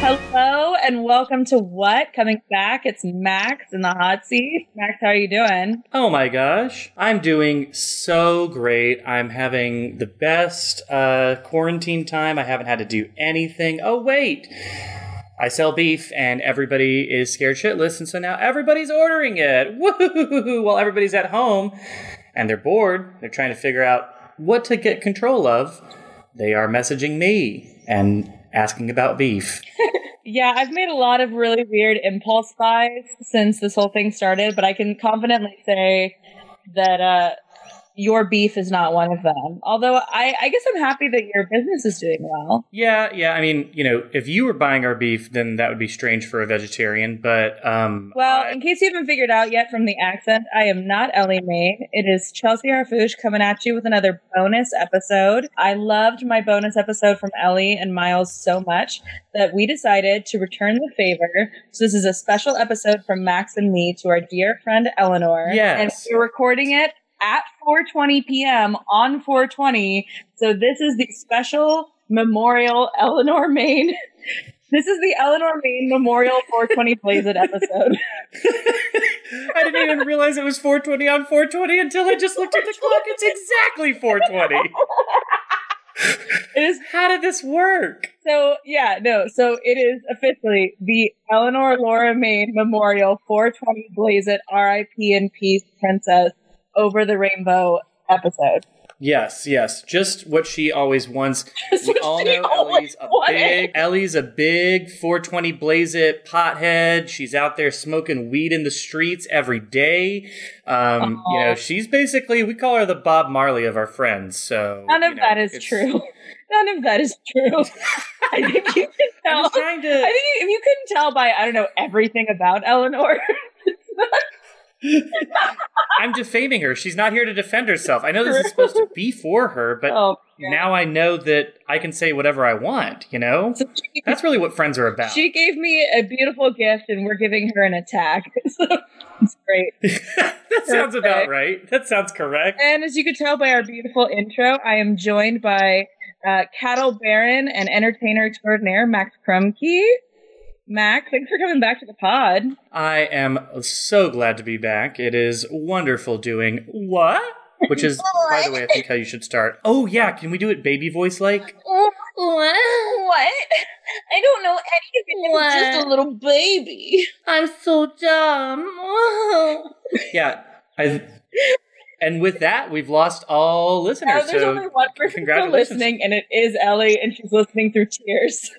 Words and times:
Hello 0.00 0.74
and 0.82 1.04
welcome 1.04 1.44
to 1.44 1.58
What? 1.58 2.12
Coming 2.12 2.42
back, 2.50 2.86
it's 2.86 3.04
Max 3.04 3.72
in 3.72 3.82
the 3.82 3.90
hot 3.90 4.26
seat. 4.26 4.68
Max, 4.74 4.98
how 5.00 5.08
are 5.08 5.14
you 5.14 5.28
doing? 5.28 5.84
Oh 5.92 6.10
my 6.10 6.28
gosh, 6.28 6.90
I'm 6.96 7.20
doing 7.20 7.72
so 7.72 8.48
great. 8.48 9.00
I'm 9.06 9.30
having 9.30 9.98
the 9.98 10.06
best 10.06 10.82
uh, 10.90 11.36
quarantine 11.44 12.04
time. 12.04 12.36
I 12.36 12.42
haven't 12.44 12.66
had 12.66 12.80
to 12.80 12.84
do 12.84 13.10
anything. 13.16 13.78
Oh, 13.80 14.02
wait. 14.02 14.48
I 15.40 15.46
sell 15.46 15.70
beef 15.70 16.10
and 16.16 16.40
everybody 16.40 17.02
is 17.02 17.32
scared 17.32 17.58
shitless, 17.58 18.00
and 18.00 18.08
so 18.08 18.18
now 18.18 18.36
everybody's 18.40 18.90
ordering 18.90 19.36
it. 19.36 19.74
While 19.76 20.78
everybody's 20.78 21.14
at 21.14 21.26
home 21.26 21.78
and 22.38 22.48
they're 22.48 22.56
bored, 22.56 23.14
they're 23.20 23.28
trying 23.28 23.50
to 23.50 23.54
figure 23.54 23.82
out 23.82 24.08
what 24.38 24.64
to 24.66 24.76
get 24.76 25.02
control 25.02 25.46
of. 25.46 25.82
They 26.34 26.54
are 26.54 26.68
messaging 26.68 27.18
me 27.18 27.82
and 27.86 28.32
asking 28.54 28.88
about 28.88 29.18
beef. 29.18 29.60
Yeah, 30.30 30.52
I've 30.54 30.70
made 30.70 30.90
a 30.90 30.94
lot 30.94 31.22
of 31.22 31.32
really 31.32 31.64
weird 31.66 31.96
impulse 32.02 32.52
buys 32.58 33.04
since 33.22 33.60
this 33.60 33.74
whole 33.74 33.88
thing 33.88 34.12
started, 34.12 34.54
but 34.54 34.62
I 34.62 34.74
can 34.74 34.94
confidently 35.00 35.56
say 35.64 36.16
that 36.74 37.00
uh, 37.00 37.30
your 37.98 38.24
beef 38.24 38.56
is 38.56 38.70
not 38.70 38.92
one 38.94 39.12
of 39.12 39.24
them. 39.24 39.58
Although 39.64 39.96
I, 39.96 40.32
I 40.40 40.48
guess 40.50 40.62
I'm 40.68 40.80
happy 40.80 41.08
that 41.08 41.24
your 41.34 41.48
business 41.50 41.84
is 41.84 41.98
doing 41.98 42.18
well. 42.20 42.64
Yeah, 42.70 43.10
yeah. 43.12 43.32
I 43.32 43.40
mean, 43.40 43.70
you 43.74 43.82
know, 43.82 44.04
if 44.12 44.28
you 44.28 44.44
were 44.44 44.52
buying 44.52 44.84
our 44.86 44.94
beef, 44.94 45.32
then 45.32 45.56
that 45.56 45.68
would 45.68 45.80
be 45.80 45.88
strange 45.88 46.24
for 46.24 46.40
a 46.40 46.46
vegetarian. 46.46 47.18
But 47.20 47.64
um, 47.66 48.12
Well, 48.14 48.42
I- 48.44 48.52
in 48.52 48.60
case 48.60 48.80
you 48.80 48.88
haven't 48.88 49.06
figured 49.06 49.30
out 49.30 49.50
yet 49.50 49.68
from 49.68 49.84
the 49.84 49.96
accent, 50.00 50.44
I 50.56 50.64
am 50.64 50.86
not 50.86 51.10
Ellie 51.12 51.40
Mae. 51.42 51.88
It 51.92 52.04
is 52.08 52.30
Chelsea 52.30 52.68
Harfouche 52.68 53.14
coming 53.20 53.42
at 53.42 53.64
you 53.66 53.74
with 53.74 53.84
another 53.84 54.22
bonus 54.34 54.70
episode. 54.78 55.48
I 55.58 55.74
loved 55.74 56.24
my 56.24 56.40
bonus 56.40 56.76
episode 56.76 57.18
from 57.18 57.30
Ellie 57.42 57.72
and 57.76 57.92
Miles 57.92 58.32
so 58.32 58.60
much 58.60 59.00
that 59.34 59.52
we 59.54 59.66
decided 59.66 60.24
to 60.26 60.38
return 60.38 60.76
the 60.76 60.92
favor. 60.96 61.50
So 61.72 61.84
this 61.84 61.94
is 61.94 62.04
a 62.04 62.14
special 62.14 62.54
episode 62.56 63.04
from 63.04 63.24
Max 63.24 63.56
and 63.56 63.72
me 63.72 63.92
to 64.02 64.08
our 64.08 64.20
dear 64.20 64.60
friend 64.62 64.88
Eleanor. 64.96 65.50
Yes. 65.52 66.06
And 66.06 66.14
we're 66.16 66.22
recording 66.22 66.70
it 66.70 66.92
at 67.22 67.42
4:20 67.66 68.26
p.m. 68.26 68.76
on 68.90 69.20
420. 69.20 70.06
So 70.36 70.52
this 70.52 70.80
is 70.80 70.96
the 70.96 71.08
special 71.12 71.88
memorial 72.08 72.90
Eleanor 72.98 73.48
Maine. 73.48 73.94
This 74.70 74.86
is 74.86 75.00
the 75.00 75.14
Eleanor 75.18 75.54
Maine 75.64 75.88
Memorial 75.88 76.36
420 76.50 76.96
Blaze 76.96 77.24
It 77.24 77.38
episode. 77.38 77.96
I 79.56 79.64
didn't 79.64 79.82
even 79.82 80.06
realize 80.06 80.36
it 80.36 80.44
was 80.44 80.58
420 80.58 81.08
on 81.08 81.24
420 81.24 81.80
until 81.80 82.04
I 82.04 82.16
just 82.16 82.36
looked 82.36 82.54
at 82.54 82.66
the 82.66 82.74
clock. 82.78 83.02
It's 83.06 83.22
exactly 83.22 83.94
420. 83.94 84.70
It 86.54 86.62
is 86.62 86.78
How 86.92 87.08
did 87.08 87.22
this 87.22 87.42
work? 87.42 88.08
so 88.24 88.56
yeah, 88.64 88.98
no, 89.00 89.26
so 89.26 89.58
it 89.64 89.78
is 89.78 90.02
officially 90.10 90.74
the 90.80 91.12
Eleanor 91.32 91.76
Laura 91.76 92.14
Maine 92.14 92.52
Memorial 92.54 93.20
420 93.26 93.88
Blaze 93.94 94.28
It 94.28 94.40
RIP 94.52 94.90
in 94.98 95.30
Peace 95.30 95.64
Princess 95.80 96.32
Over 96.78 97.04
the 97.04 97.18
Rainbow 97.18 97.80
episode. 98.08 98.64
Yes, 99.00 99.46
yes. 99.46 99.82
Just 99.82 100.26
what 100.26 100.44
she 100.46 100.72
always 100.72 101.08
wants. 101.08 101.44
We 101.86 101.94
all 102.02 102.24
know 102.24 102.42
Ellie's 102.42 102.96
a 103.00 103.06
wanted. 103.06 103.36
big 103.36 103.70
Ellie's 103.74 104.14
a 104.16 104.22
big 104.22 104.90
420 104.90 105.52
blaze 105.52 105.94
it 105.94 106.26
pothead. 106.26 107.08
She's 107.08 107.32
out 107.34 107.56
there 107.56 107.70
smoking 107.70 108.28
weed 108.30 108.52
in 108.52 108.64
the 108.64 108.70
streets 108.72 109.28
every 109.30 109.60
day. 109.60 110.28
Um, 110.66 111.22
you 111.30 111.38
know, 111.38 111.54
she's 111.54 111.86
basically 111.86 112.42
we 112.42 112.54
call 112.54 112.74
her 112.76 112.84
the 112.86 112.96
Bob 112.96 113.30
Marley 113.30 113.64
of 113.64 113.76
our 113.76 113.86
friends. 113.86 114.36
So 114.36 114.84
None 114.88 115.02
you 115.02 115.10
of 115.10 115.16
know, 115.16 115.22
that 115.22 115.38
is 115.38 115.62
true. 115.62 116.00
None 116.50 116.68
of 116.78 116.82
that 116.82 117.00
is 117.00 117.14
true. 117.30 117.64
I 118.32 118.42
think 118.50 118.74
you 118.76 118.88
can 118.88 119.08
I'm 119.26 119.42
tell. 119.42 119.50
trying 119.50 119.82
to 119.82 119.88
I 119.92 120.06
think 120.06 120.42
if 120.42 120.48
you 120.48 120.60
couldn't 120.64 120.96
tell 120.96 121.14
by 121.14 121.30
I 121.38 121.44
don't 121.44 121.54
know 121.54 121.68
everything 121.76 122.26
about 122.34 122.62
Eleanor, 122.66 123.18
I'm 126.00 126.12
defaming 126.12 126.60
her. 126.62 126.74
She's 126.74 126.96
not 126.96 127.12
here 127.12 127.24
to 127.24 127.34
defend 127.34 127.68
herself. 127.68 128.04
I 128.04 128.12
know 128.12 128.24
this 128.24 128.36
is 128.44 128.50
supposed 128.50 128.76
to 128.76 128.86
be 128.94 129.10
for 129.10 129.48
her, 129.48 129.76
but 129.80 129.90
oh, 129.90 130.16
now 130.38 130.72
I 130.72 130.84
know 130.84 131.16
that 131.16 131.54
I 131.68 131.78
can 131.78 131.92
say 131.92 132.12
whatever 132.12 132.46
I 132.46 132.54
want, 132.54 133.06
you 133.10 133.18
know? 133.18 133.54
So 133.56 133.68
she, 133.74 134.02
That's 134.06 134.22
really 134.22 134.38
what 134.38 134.54
friends 134.54 134.78
are 134.78 134.86
about. 134.86 135.10
she 135.10 135.30
gave 135.32 135.56
me 135.56 135.86
a 135.96 136.02
beautiful 136.02 136.52
gift, 136.52 136.84
and 136.88 137.04
we're 137.04 137.14
giving 137.14 137.50
her 137.54 137.62
an 137.62 137.74
attack. 137.74 138.32
So 138.48 138.66
it's 139.22 139.36
great. 139.46 139.74
that 140.16 140.66
sounds 140.66 140.94
about 140.94 141.28
right. 141.28 141.68
That 141.70 141.88
sounds 141.88 142.12
correct. 142.12 142.60
And 142.60 142.84
as 142.84 142.96
you 142.96 143.02
could 143.04 143.16
tell 143.16 143.36
by 143.36 143.52
our 143.52 143.64
beautiful 143.64 144.08
intro, 144.10 144.58
I 144.64 144.76
am 144.76 144.96
joined 144.96 145.42
by 145.42 145.88
uh, 146.26 146.44
cattle 146.58 146.92
baron 146.92 147.48
and 147.48 147.68
entertainer 147.68 148.26
extraordinaire 148.26 148.86
Max 148.86 149.16
Krumke. 149.26 149.82
Max, 150.68 151.06
thanks 151.10 151.30
for 151.30 151.38
coming 151.38 151.60
back 151.60 151.80
to 151.80 151.86
the 151.86 151.94
pod. 151.94 152.42
I 152.72 152.98
am 153.00 153.38
so 153.62 154.10
glad 154.10 154.36
to 154.36 154.42
be 154.42 154.56
back. 154.58 155.00
It 155.00 155.14
is 155.14 155.46
wonderful 155.50 156.18
doing 156.18 156.64
what? 156.68 157.22
Which 157.68 157.82
is, 157.82 158.00
by 158.30 158.42
the 158.46 158.52
way, 158.52 158.62
I 158.64 158.66
think 158.66 158.86
how 158.86 158.94
you 158.94 159.04
should 159.04 159.24
start. 159.24 159.58
Oh, 159.64 159.86
yeah. 159.86 160.12
Can 160.12 160.30
we 160.30 160.38
do 160.38 160.48
it 160.50 160.62
baby 160.62 160.88
voice 160.88 161.20
like? 161.20 161.56
What? 162.20 162.56
What? 163.06 163.28
I 164.12 164.20
don't 164.20 164.42
know 164.42 164.58
anything. 164.58 165.30
What? 165.32 165.42
I'm 165.44 165.72
just 165.74 165.86
a 165.86 165.88
little 165.88 166.12
baby. 166.14 167.06
I'm 167.28 167.48
so 167.62 167.92
dumb. 168.00 168.68
Yeah. 170.12 170.42
I. 170.76 171.00
And 172.00 172.20
with 172.20 172.40
that, 172.40 172.70
we've 172.72 172.88
lost 172.90 173.24
all 173.28 173.82
Now 173.84 173.88
listeners. 173.88 174.26
there's 174.30 174.42
so 174.42 174.50
only 174.50 174.66
one 174.66 174.88
person 174.96 175.10
still 175.10 175.18
congratulations. 175.26 175.70
listening, 175.70 176.00
and 176.02 176.12
it 176.12 176.26
is 176.32 176.56
Ellie, 176.60 176.98
and 177.00 177.14
she's 177.16 177.30
listening 177.32 177.72
through 177.72 177.86
tears. 177.86 178.50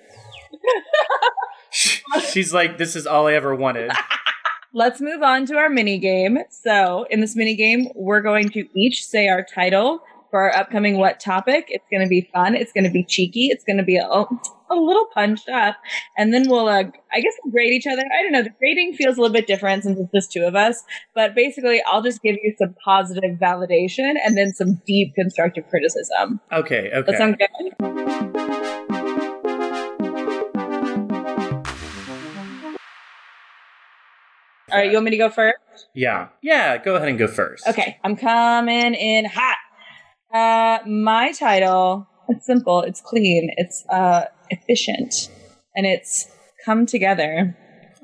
she's 2.30 2.52
like, 2.52 2.78
this 2.78 2.96
is 2.96 3.06
all 3.06 3.26
I 3.26 3.34
ever 3.34 3.54
wanted. 3.54 3.92
Let's 4.72 5.00
move 5.00 5.22
on 5.22 5.46
to 5.46 5.56
our 5.56 5.68
mini 5.68 5.98
game. 5.98 6.38
So, 6.50 7.04
in 7.10 7.20
this 7.20 7.34
mini 7.34 7.56
game, 7.56 7.88
we're 7.96 8.22
going 8.22 8.50
to 8.50 8.68
each 8.78 9.04
say 9.04 9.28
our 9.28 9.44
title 9.44 10.00
for 10.30 10.42
our 10.42 10.56
upcoming 10.56 10.96
what 10.98 11.18
topic. 11.18 11.66
It's 11.68 11.84
going 11.90 12.04
to 12.04 12.08
be 12.08 12.30
fun. 12.32 12.54
It's 12.54 12.72
going 12.72 12.84
to 12.84 12.90
be 12.90 13.04
cheeky. 13.04 13.48
It's 13.48 13.64
going 13.64 13.78
to 13.78 13.82
be 13.82 13.96
a, 13.96 14.06
a 14.06 14.74
little 14.74 15.06
punched 15.12 15.48
up, 15.48 15.76
and 16.16 16.32
then 16.32 16.48
we'll, 16.48 16.68
uh, 16.68 16.84
I 17.12 17.20
guess, 17.20 17.34
we'll 17.42 17.50
grade 17.50 17.72
each 17.72 17.86
other. 17.88 18.02
I 18.16 18.22
don't 18.22 18.30
know. 18.30 18.44
The 18.44 18.54
grading 18.60 18.94
feels 18.94 19.18
a 19.18 19.20
little 19.20 19.34
bit 19.34 19.48
different 19.48 19.82
since 19.82 19.98
it's 19.98 20.12
just 20.12 20.30
two 20.30 20.44
of 20.44 20.54
us, 20.54 20.84
but 21.16 21.34
basically, 21.34 21.82
I'll 21.88 22.02
just 22.02 22.22
give 22.22 22.36
you 22.40 22.54
some 22.56 22.76
positive 22.84 23.38
validation 23.38 24.14
and 24.24 24.36
then 24.36 24.52
some 24.52 24.80
deep 24.86 25.14
constructive 25.14 25.68
criticism. 25.68 26.40
Okay, 26.52 26.92
okay. 26.92 27.10
That 27.10 27.18
sound 27.18 27.38
good? 27.38 28.99
All 34.72 34.78
right, 34.78 34.86
you 34.86 34.94
want 34.94 35.04
me 35.04 35.10
to 35.12 35.16
go 35.16 35.30
first? 35.30 35.58
yeah. 35.94 36.28
Yeah, 36.42 36.78
go 36.78 36.96
ahead 36.96 37.08
and 37.08 37.18
go 37.18 37.26
first. 37.26 37.66
Okay, 37.66 37.98
I'm 38.04 38.16
coming 38.16 38.94
in 38.94 39.24
hot. 39.24 39.56
Uh, 40.32 40.86
my 40.88 41.32
title, 41.32 42.06
it's 42.28 42.46
simple, 42.46 42.82
it's 42.82 43.00
clean, 43.00 43.50
it's 43.56 43.84
uh, 43.88 44.26
efficient, 44.50 45.28
and 45.74 45.86
it's 45.86 46.28
come 46.64 46.86
together. 46.86 47.56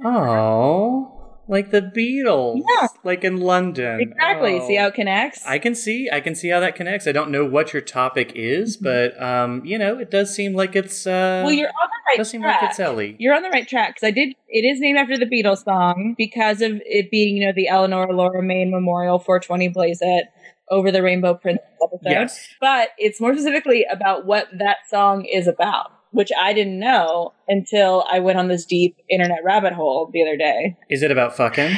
Oh, 0.04 1.16
like 1.48 1.70
the 1.70 1.80
Beatles. 1.80 2.62
Yeah. 2.68 2.88
Like 3.04 3.22
in 3.22 3.36
London. 3.38 4.00
Exactly. 4.00 4.58
Oh. 4.60 4.66
See 4.66 4.74
how 4.76 4.88
it 4.88 4.94
connects? 4.94 5.46
I 5.46 5.58
can 5.58 5.74
see, 5.74 6.08
I 6.12 6.20
can 6.20 6.34
see 6.34 6.48
how 6.48 6.60
that 6.60 6.74
connects. 6.74 7.06
I 7.06 7.12
don't 7.12 7.30
know 7.30 7.44
what 7.44 7.72
your 7.72 7.82
topic 7.82 8.32
is, 8.34 8.76
but 8.76 9.20
um, 9.22 9.64
you 9.64 9.78
know, 9.78 9.98
it 9.98 10.10
does 10.10 10.34
seem 10.34 10.54
like 10.54 10.74
it's 10.74 11.06
uh, 11.06 11.42
well, 11.44 11.52
you're 11.52 11.68
on 11.68 11.88
right 12.08 12.16
does 12.18 12.30
seem 12.30 12.42
track. 12.42 12.62
like 12.62 12.70
it's 12.70 12.80
Ellie. 12.80 13.16
You're 13.18 13.34
on 13.34 13.42
the 13.42 13.50
right 13.50 13.66
track 13.66 13.94
because 13.94 14.06
I 14.06 14.10
did. 14.10 14.34
It 14.48 14.62
is 14.62 14.80
named 14.80 14.98
after 14.98 15.18
the 15.18 15.26
Beatles 15.26 15.64
song 15.64 16.14
because 16.16 16.62
of 16.62 16.80
it 16.84 17.10
being, 17.10 17.36
you 17.36 17.46
know, 17.46 17.52
the 17.54 17.68
Eleanor 17.68 18.12
Laura 18.12 18.42
Maine 18.42 18.70
Memorial 18.70 19.18
420 19.18 19.68
Blaze 19.68 19.98
It 20.00 20.26
over 20.70 20.90
the 20.90 21.02
Rainbow 21.02 21.34
Princess 21.34 21.64
episode. 21.82 22.10
Yes. 22.10 22.48
But 22.60 22.90
it's 22.98 23.20
more 23.20 23.32
specifically 23.32 23.84
about 23.90 24.26
what 24.26 24.48
that 24.58 24.78
song 24.88 25.24
is 25.24 25.46
about, 25.46 25.92
which 26.10 26.30
I 26.38 26.52
didn't 26.52 26.78
know 26.78 27.34
until 27.48 28.04
I 28.10 28.18
went 28.20 28.38
on 28.38 28.48
this 28.48 28.64
deep 28.64 28.96
internet 29.10 29.38
rabbit 29.44 29.72
hole 29.72 30.10
the 30.12 30.22
other 30.22 30.36
day. 30.36 30.76
Is 30.90 31.02
it 31.02 31.10
about 31.10 31.36
fucking? 31.36 31.76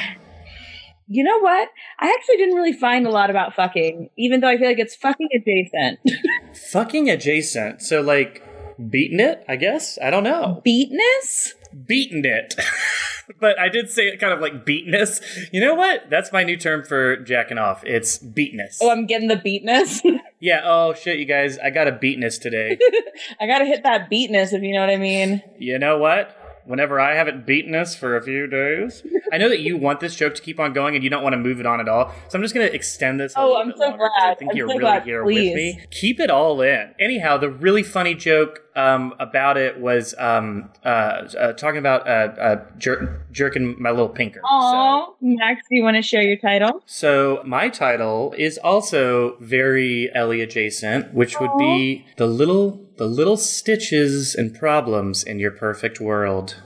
You 1.11 1.25
know 1.25 1.39
what? 1.39 1.69
I 1.99 2.15
actually 2.19 2.37
didn't 2.37 2.55
really 2.55 2.75
find 2.75 3.07
a 3.07 3.11
lot 3.11 3.31
about 3.31 3.55
fucking, 3.55 4.11
even 4.19 4.41
though 4.41 4.49
I 4.49 4.59
feel 4.59 4.69
like 4.69 4.79
it's 4.79 4.95
fucking 4.95 5.29
adjacent. 5.35 6.01
fucking 6.71 7.09
adjacent. 7.09 7.81
So 7.81 8.03
like 8.03 8.43
beating 8.89 9.21
it, 9.21 9.45
I 9.49 9.57
guess. 9.57 9.99
I 10.03 10.11
don't 10.11 10.25
know. 10.25 10.63
Beatness? 10.67 11.51
Beaten 11.87 12.25
it. 12.25 12.55
but 13.41 13.59
I 13.59 13.69
did 13.69 13.91
say 13.91 14.05
it 14.09 14.19
kind 14.21 14.33
of 14.33 14.41
like 14.41 14.65
beatness. 14.65 15.21
You 15.53 15.61
know 15.61 15.75
what? 15.75 16.09
That's 16.11 16.33
my 16.33 16.43
new 16.45 16.57
term 16.57 16.85
for 16.85 17.17
jacking 17.17 17.59
off. 17.59 17.85
It's 17.85 18.19
beatness. 18.19 18.79
Oh, 18.81 18.91
I'm 18.91 19.07
getting 19.07 19.29
the 19.29 19.37
beatness. 19.37 20.01
yeah, 20.41 20.63
oh 20.65 20.95
shit, 20.95 21.19
you 21.19 21.25
guys. 21.27 21.59
I 21.59 21.71
got 21.71 21.87
a 21.89 21.93
beatness 21.93 22.41
today. 22.41 22.79
I 23.41 23.47
gotta 23.47 23.67
hit 23.67 23.83
that 23.83 24.11
beatness 24.11 24.53
if 24.53 24.63
you 24.63 24.73
know 24.73 24.81
what 24.81 24.91
I 24.91 24.97
mean. 24.97 25.43
you 25.59 25.79
know 25.79 25.99
what? 25.99 26.35
whenever 26.65 27.01
I 27.01 27.15
haven't 27.15 27.47
beaten 27.47 27.75
us 27.75 27.97
for 27.97 28.15
a 28.15 28.23
few 28.23 28.47
days. 28.47 29.03
I 29.33 29.39
know 29.39 29.49
that 29.49 29.61
you 29.61 29.79
want 29.79 30.01
this 30.01 30.15
joke 30.15 30.35
to 30.35 30.43
keep 30.43 30.61
on 30.61 30.75
going 30.75 30.95
and 30.95 31.03
you 31.03 31.09
don't 31.09 31.23
want 31.23 31.33
to 31.33 31.39
move 31.39 31.61
it 31.61 31.65
on 31.65 31.81
at 31.81 31.89
all. 31.89 32.13
So 32.29 32.37
I'm 32.37 32.43
just 32.43 32.55
going 32.55 32.69
to 32.69 32.75
extend 32.75 33.19
this. 33.19 33.35
a 33.35 33.39
Oh, 33.41 33.45
little 33.47 33.57
I'm 33.63 33.69
bit 33.69 33.79
so 33.79 33.85
longer 33.85 34.05
'cause 34.05 34.11
I 34.19 34.21
glad. 34.27 34.39
think 34.39 34.51
I'm 34.51 34.57
you're 34.59 34.69
so 34.69 34.73
really 34.75 34.81
glad. 34.81 35.03
here 35.05 35.23
Please. 35.25 35.49
with 35.49 35.55
me. 35.57 35.81
Keep 35.91 36.21
it 36.21 36.29
all 36.29 36.61
in. 36.61 36.95
Anyhow, 37.01 37.39
the 37.39 37.49
really 37.49 37.83
funny 37.83 38.13
joke 38.15 38.61
um, 38.79 39.13
about 39.19 39.57
it 39.57 39.81
was 39.81 40.15
um, 40.19 40.71
uh, 40.85 40.89
uh, 40.89 41.53
talking 41.55 41.79
about 41.79 42.07
uh, 42.07 42.11
uh, 42.41 42.65
jer- 42.79 43.27
jerking 43.33 43.75
my 43.79 43.91
little 43.91 44.09
pinker. 44.09 44.41
So- 44.49 45.17
Max, 45.21 45.63
do 45.69 45.77
you 45.77 45.83
want 45.83 45.97
to 45.97 46.03
share 46.03 46.23
your 46.23 46.37
title? 46.39 46.83
so 46.87 47.43
my 47.45 47.69
title 47.69 48.35
is 48.39 48.57
also 48.59 49.37
very 49.41 50.11
Ellie 50.15 50.41
adjacent, 50.41 51.13
which 51.13 51.41
would 51.41 51.51
be 51.59 52.07
the 52.17 52.27
little 52.27 52.87
the 52.97 53.07
little 53.07 53.37
stitches 53.37 54.35
and 54.35 54.55
problems 54.55 55.23
in 55.25 55.39
your 55.39 55.51
perfect 55.53 56.01
world. 56.01 56.57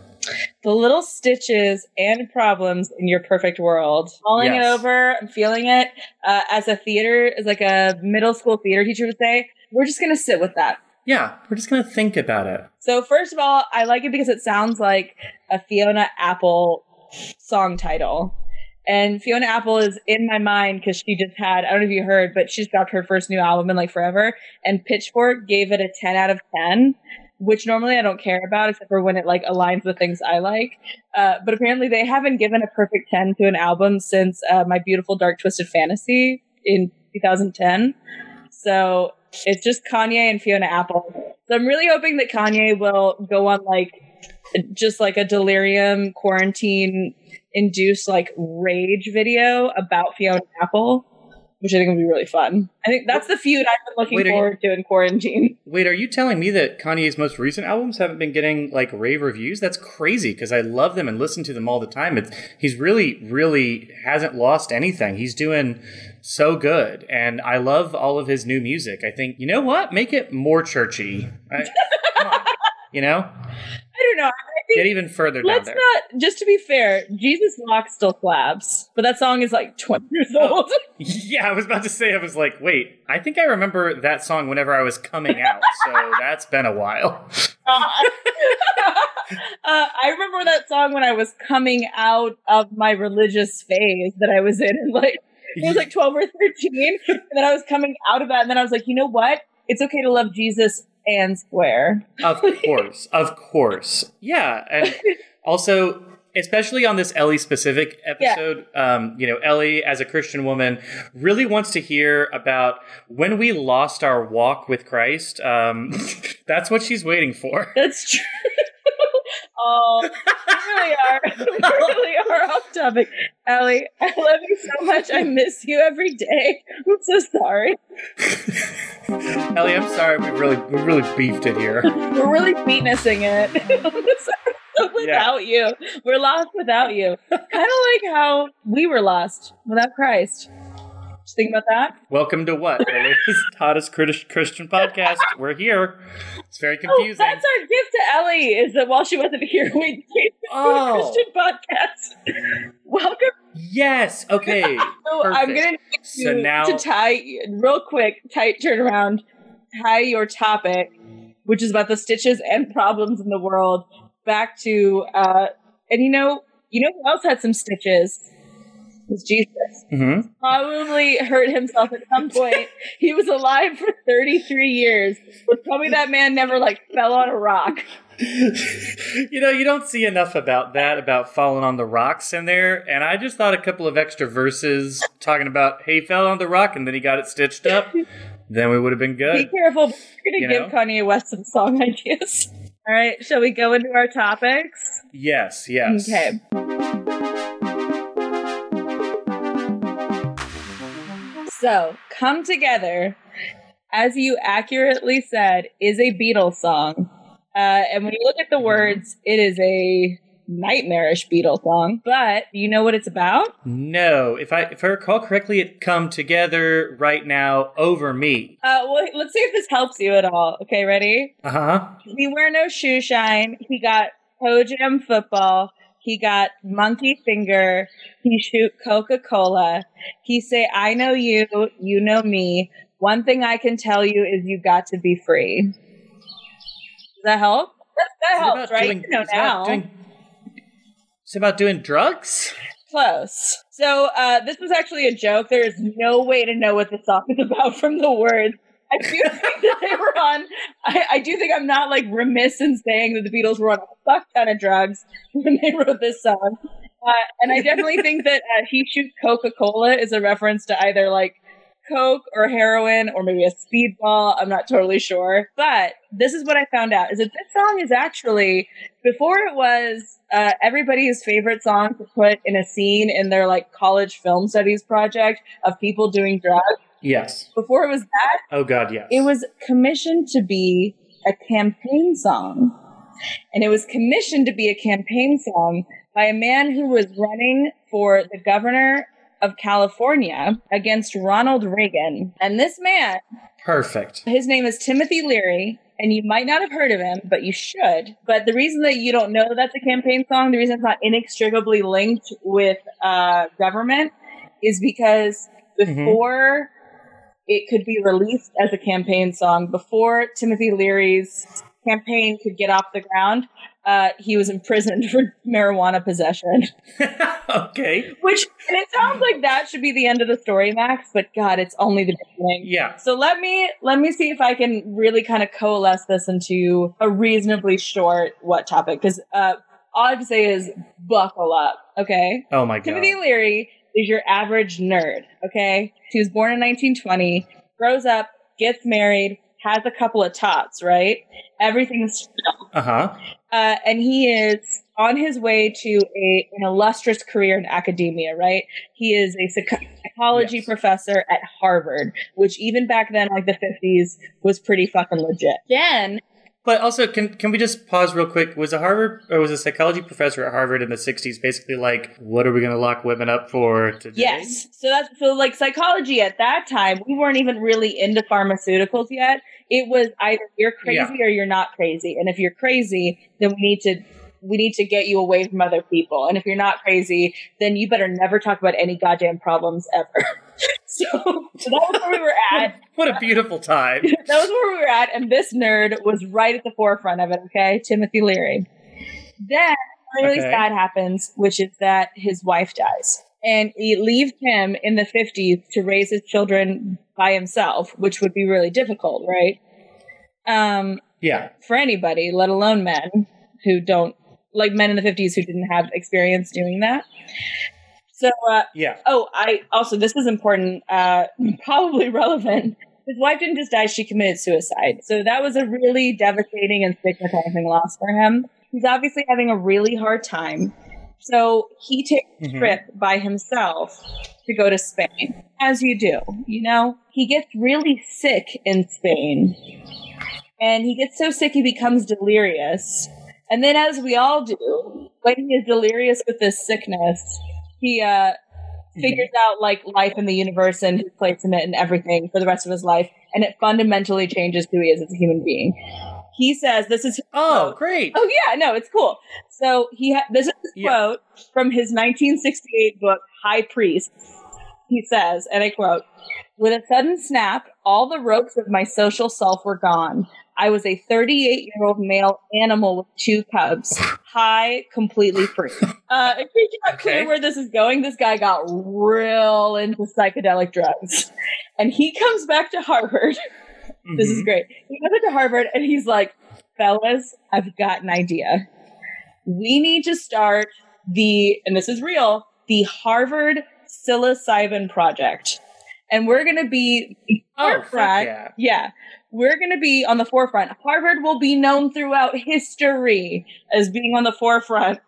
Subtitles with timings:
[0.63, 4.11] The little stitches and problems in your perfect world.
[4.25, 4.79] Mulling it Yes.
[4.79, 5.89] over, I'm feeling it.
[6.25, 10.01] Uh, as a theater, as like a middle school theater teacher would say, we're just
[10.01, 10.79] gonna sit with that.
[11.05, 12.61] Yeah, we're just gonna think about it.
[12.79, 15.17] So first of all, I like it because it sounds like
[15.51, 16.85] a Fiona Apple
[17.39, 18.35] song title.
[18.87, 21.93] And Fiona Apple is in my mind because she just had, I don't know if
[21.93, 24.35] you heard, but she's dropped her first new album in like forever.
[24.65, 26.97] And Pitchfork gave it a 10 out of 10,
[27.39, 30.41] which normally I don't care about except for when it like aligns with things I
[30.41, 30.73] like.
[31.17, 34.81] Uh, but apparently they haven't given a perfect 10 to an album since uh, My
[34.81, 37.95] Beautiful Dark Twisted Fantasy in 2010.
[38.51, 39.13] So
[39.45, 41.13] it's just Kanye and Fiona Apple.
[41.49, 43.93] So I'm really hoping that Kanye will go on like
[44.73, 47.15] just like a delirium quarantine
[47.55, 51.07] induced like rage video about Fiona Apple,
[51.63, 52.69] which I think would be really fun.
[52.85, 55.57] I think that's the feud I've been looking Wait, are you- forward to in quarantine.
[55.65, 59.23] Wait, are you telling me that Kanye's most recent albums haven't been getting like rave
[59.23, 59.61] reviews?
[59.61, 62.19] That's crazy because I love them and listen to them all the time.
[62.19, 65.17] It's he's really, really hasn't lost anything.
[65.17, 65.81] He's doing
[66.21, 69.03] so good, and I love all of his new music.
[69.05, 71.29] I think you know what, make it more churchy.
[71.51, 71.65] I,
[72.19, 72.41] come on.
[72.95, 74.31] You know, I don't know.
[74.75, 75.77] Get even further down let's there.
[75.77, 80.07] not just to be fair, Jesus Walk still claps, but that song is like 20
[80.11, 80.57] years Oh.
[80.57, 80.73] old.
[80.99, 84.23] Yeah, I was about to say, I was like, wait, I think I remember that
[84.25, 87.29] song whenever I was coming out, so that's been a while.
[87.67, 87.81] uh,
[89.65, 94.41] I remember that song when I was coming out of my religious phase that I
[94.41, 95.19] was in, and like
[95.57, 98.51] it was like twelve or thirteen, and then I was coming out of that, and
[98.51, 99.43] then I was like, you know what?
[99.69, 102.07] It's okay to love Jesus and square.
[102.23, 104.13] Of course, of course.
[104.21, 104.95] Yeah, and
[105.45, 106.05] also
[106.35, 110.79] especially on this Ellie specific episode, um, you know, Ellie as a Christian woman
[111.15, 112.79] really wants to hear about
[113.09, 115.41] when we lost our walk with Christ.
[115.41, 115.93] Um,
[116.47, 117.73] that's what she's waiting for.
[117.75, 118.21] That's true.
[119.59, 121.21] Oh, we really are.
[121.39, 123.09] We really are off topic.
[123.47, 125.11] Ellie, I love you so much.
[125.13, 126.63] I miss you every day.
[126.87, 127.77] I'm so sorry.
[129.57, 131.83] Ellie, I'm sorry, we really we really beefed it here.
[131.85, 133.51] We're really penising it.
[134.95, 135.73] without you.
[136.05, 137.17] We're lost without you.
[137.31, 140.51] kind of like how we were lost without Christ.
[141.35, 141.97] Think about that.
[142.11, 142.79] Welcome to what?
[142.81, 145.17] The latest, hottest Christ- Christian podcast.
[145.39, 145.99] We're here.
[146.49, 147.17] It's very Oh, confusing.
[147.25, 148.49] that's our gift to Ellie.
[148.55, 150.99] Is that while she wasn't here, we came to Oh.
[150.99, 152.73] a Christian podcast.
[152.85, 153.29] Welcome.
[153.55, 154.27] yes.
[154.31, 154.77] Okay.
[155.13, 155.65] So I'm Perfect.
[155.65, 159.21] gonna So you now- to tie real quick, tight turnaround,
[159.83, 160.91] tie your topic,
[161.45, 163.85] which is about the stitches and problems in the world,
[164.25, 165.49] back to uh
[165.91, 168.21] and you know, you know who else had some stitches?
[169.09, 169.85] Was Jesus.
[169.91, 172.69] hmm Probably hurt himself at some point.
[172.99, 175.17] he was alive for 33 years.
[175.47, 177.81] But probably that man never like fell on a rock.
[178.19, 182.89] you know, you don't see enough about that, about falling on the rocks in there.
[182.89, 186.39] And I just thought a couple of extra verses talking about, hey, he fell on
[186.39, 187.93] the rock and then he got it stitched up.
[188.49, 189.51] then we would have been good.
[189.51, 189.87] Be careful.
[189.89, 190.79] We're gonna give know?
[190.79, 192.49] Kanye West some song ideas.
[192.87, 195.03] All right, shall we go into our topics?
[195.13, 196.09] Yes, yes.
[196.09, 197.02] Okay.
[201.63, 203.17] So, Come Together,
[203.93, 207.09] as you accurately said, is a Beatles song.
[207.55, 212.03] Uh, and when you look at the words, it is a nightmarish Beatles song.
[212.05, 213.65] But you know what it's about?
[213.65, 218.59] No, if I if I recall correctly, it come together right now over me.
[218.65, 220.57] Uh, well, let's see if this helps you at all.
[220.63, 221.37] Okay, ready?
[221.45, 221.89] Uh huh.
[222.13, 223.57] We wear no shoe shine.
[223.61, 224.09] He got
[224.43, 225.71] toe jam football.
[226.03, 227.89] He got monkey finger.
[228.23, 229.85] He shoot Coca Cola.
[230.23, 231.47] He say, "I know you.
[231.81, 232.71] You know me.
[232.99, 237.71] One thing I can tell you is you got to be free." Does that help?
[238.21, 238.83] That, helps, about right?
[238.85, 239.65] doing- you know is it about now.
[239.65, 239.91] doing-
[241.23, 242.53] It's about doing drugs.
[242.91, 243.63] Close.
[243.71, 245.49] So uh, this was actually a joke.
[245.49, 248.55] There is no way to know what the song is about from the words.
[248.93, 249.23] I do think
[249.63, 250.45] that they were on.
[250.85, 253.79] I, I do think I'm not like remiss in saying that the Beatles were on
[253.79, 256.57] a fuck ton of drugs when they wrote this song.
[257.05, 260.87] Uh, and I definitely think that uh, "He Shoots Coca Cola" is a reference to
[260.87, 261.37] either like
[261.89, 264.37] coke or heroin or maybe a speedball.
[264.39, 265.49] I'm not totally sure.
[265.57, 268.69] But this is what I found out is that this song is actually
[269.03, 273.73] before it was uh, everybody's favorite song to put in a scene in their like
[273.73, 276.63] college film studies project of people doing drugs.
[277.03, 277.51] Yes.
[277.55, 279.09] Before it was that, Oh God, yes.
[279.11, 282.79] it was commissioned to be a campaign song.
[283.55, 287.71] And it was commissioned to be a campaign song by a man who was running
[287.91, 289.07] for the governor
[289.41, 292.33] of California against Ronald Reagan.
[292.41, 293.19] And this man,
[293.65, 294.23] perfect.
[294.25, 297.53] his name is Timothy Leary, and you might not have heard of him, but you
[297.53, 298.17] should.
[298.27, 300.99] But the reason that you don't know that's a campaign song, the reason it's not
[301.03, 304.13] inextricably linked with uh, government,
[304.63, 306.71] is because before
[307.47, 312.87] it could be released as a campaign song, before Timothy Leary's campaign could get off
[312.95, 313.49] the ground,
[313.85, 316.69] uh, he was imprisoned for marijuana possession.
[317.49, 318.13] okay.
[318.21, 321.11] Which, and it sounds like that should be the end of the story, Max.
[321.13, 322.63] But God, it's only the beginning.
[322.67, 322.97] Yeah.
[322.97, 326.95] So let me let me see if I can really kind of coalesce this into
[327.01, 329.55] a reasonably short what topic because uh,
[329.95, 332.47] all I have to say is buckle up, okay?
[332.53, 332.85] Oh my God.
[332.85, 335.93] Timothy Leary is your average nerd, okay?
[336.11, 337.47] He was born in 1920,
[337.79, 341.19] grows up, gets married, has a couple of tots, right?
[341.61, 342.29] Everything's
[342.75, 343.15] Uh huh.
[343.53, 348.65] uh, and he is on his way to a, an illustrious career in academia, right?
[348.95, 350.65] He is a psychology Yes.
[350.67, 355.57] professor at Harvard, which even back then, like the 50s, was pretty fucking legit.
[355.69, 356.21] Then,
[356.65, 358.57] But also, can can we just pause real quick?
[358.57, 362.17] Was a Harvard or was a psychology professor at Harvard in the '60s basically like,
[362.19, 364.21] what are we going to lock women up for today?
[364.21, 364.69] yes.
[364.71, 369.41] So that's, so like psychology at that time, we weren't even really into pharmaceuticals yet.
[369.71, 372.17] It was either you're crazy or you're not crazy.
[372.19, 374.03] And if you're crazy, then we need to,
[374.43, 376.27] we need to get you away from other people.
[376.27, 380.27] And if you're not crazy, then you better never talk about any goddamn problems ever.
[380.87, 381.07] so,
[381.59, 382.75] so that was where we were at.
[382.95, 384.03] What a beautiful time.
[384.27, 387.31] that was where we were at, and this nerd was right at the forefront of
[387.31, 387.41] it.
[387.47, 388.67] Okay, Timothy Leary.
[389.41, 389.75] Then
[390.13, 390.51] something really Okay.
[390.51, 395.61] sad happens, which is that his wife dies, and he leaves him in the fifties
[395.71, 399.59] to raise his children by himself, which would be really difficult, right?
[400.47, 401.49] Um, Yeah.
[401.67, 403.27] for anybody, let alone men
[403.65, 404.15] who don't
[404.55, 407.05] like men in the fifties who didn't have experience doing that.
[408.13, 408.99] So, uh, Yeah.
[409.07, 411.25] Oh, I also this is important, uh,
[411.65, 412.77] probably relevant.
[413.07, 415.01] His wife didn't just die; she committed suicide.
[415.03, 418.47] So that was a really devastating and stigmatizing loss for him.
[418.71, 420.73] He's obviously having a really hard time.
[421.19, 422.59] So he takes a Mhm.
[422.59, 424.01] trip by himself
[424.47, 426.21] to go to Spain, as you do.
[426.47, 429.57] You know, he gets really sick in Spain,
[430.61, 433.09] and he gets so sick he becomes delirious.
[433.53, 437.21] And then, as we all do, when he is delirious with this sickness,
[437.81, 438.33] he uh,
[438.95, 442.41] figures out like life in the universe and his place in it and everything for
[442.41, 445.45] the rest of his life, and it fundamentally changes who he is as a human
[445.45, 445.75] being.
[446.35, 448.15] He says, "This is Oh, great.
[448.17, 449.19] Oh yeah, no, it's cool.
[449.51, 450.89] So he ha- this is a Yeah.
[450.89, 451.21] quote
[451.53, 454.11] from his 1968 book High Priest.
[454.89, 456.05] He says, and I quote:
[456.63, 460.29] "With a sudden snap, all the ropes of my social self were gone.
[460.57, 465.73] I was a 38 year old male animal with two cubs, high, completely free."
[466.09, 470.05] Uh, in case you're not clear where this is going, this guy got real into
[470.17, 471.33] psychedelic drugs,
[471.79, 473.37] and he comes back to Harvard.
[474.17, 474.45] This is Mhm.
[474.45, 474.67] great.
[474.89, 476.35] He goes into Harvard and he's like,
[476.77, 478.69] fellas, I've got an idea.
[479.47, 480.69] We need to start
[481.09, 485.61] the, and this is real, the Harvard psilocybin project.
[486.13, 487.17] And we're going to be
[487.59, 488.27] Oh, forefront.
[488.27, 488.49] yeah.
[488.57, 488.91] yeah.
[489.31, 490.73] We're going to be on the forefront.
[490.83, 495.01] Harvard will be known throughout history as being on the forefront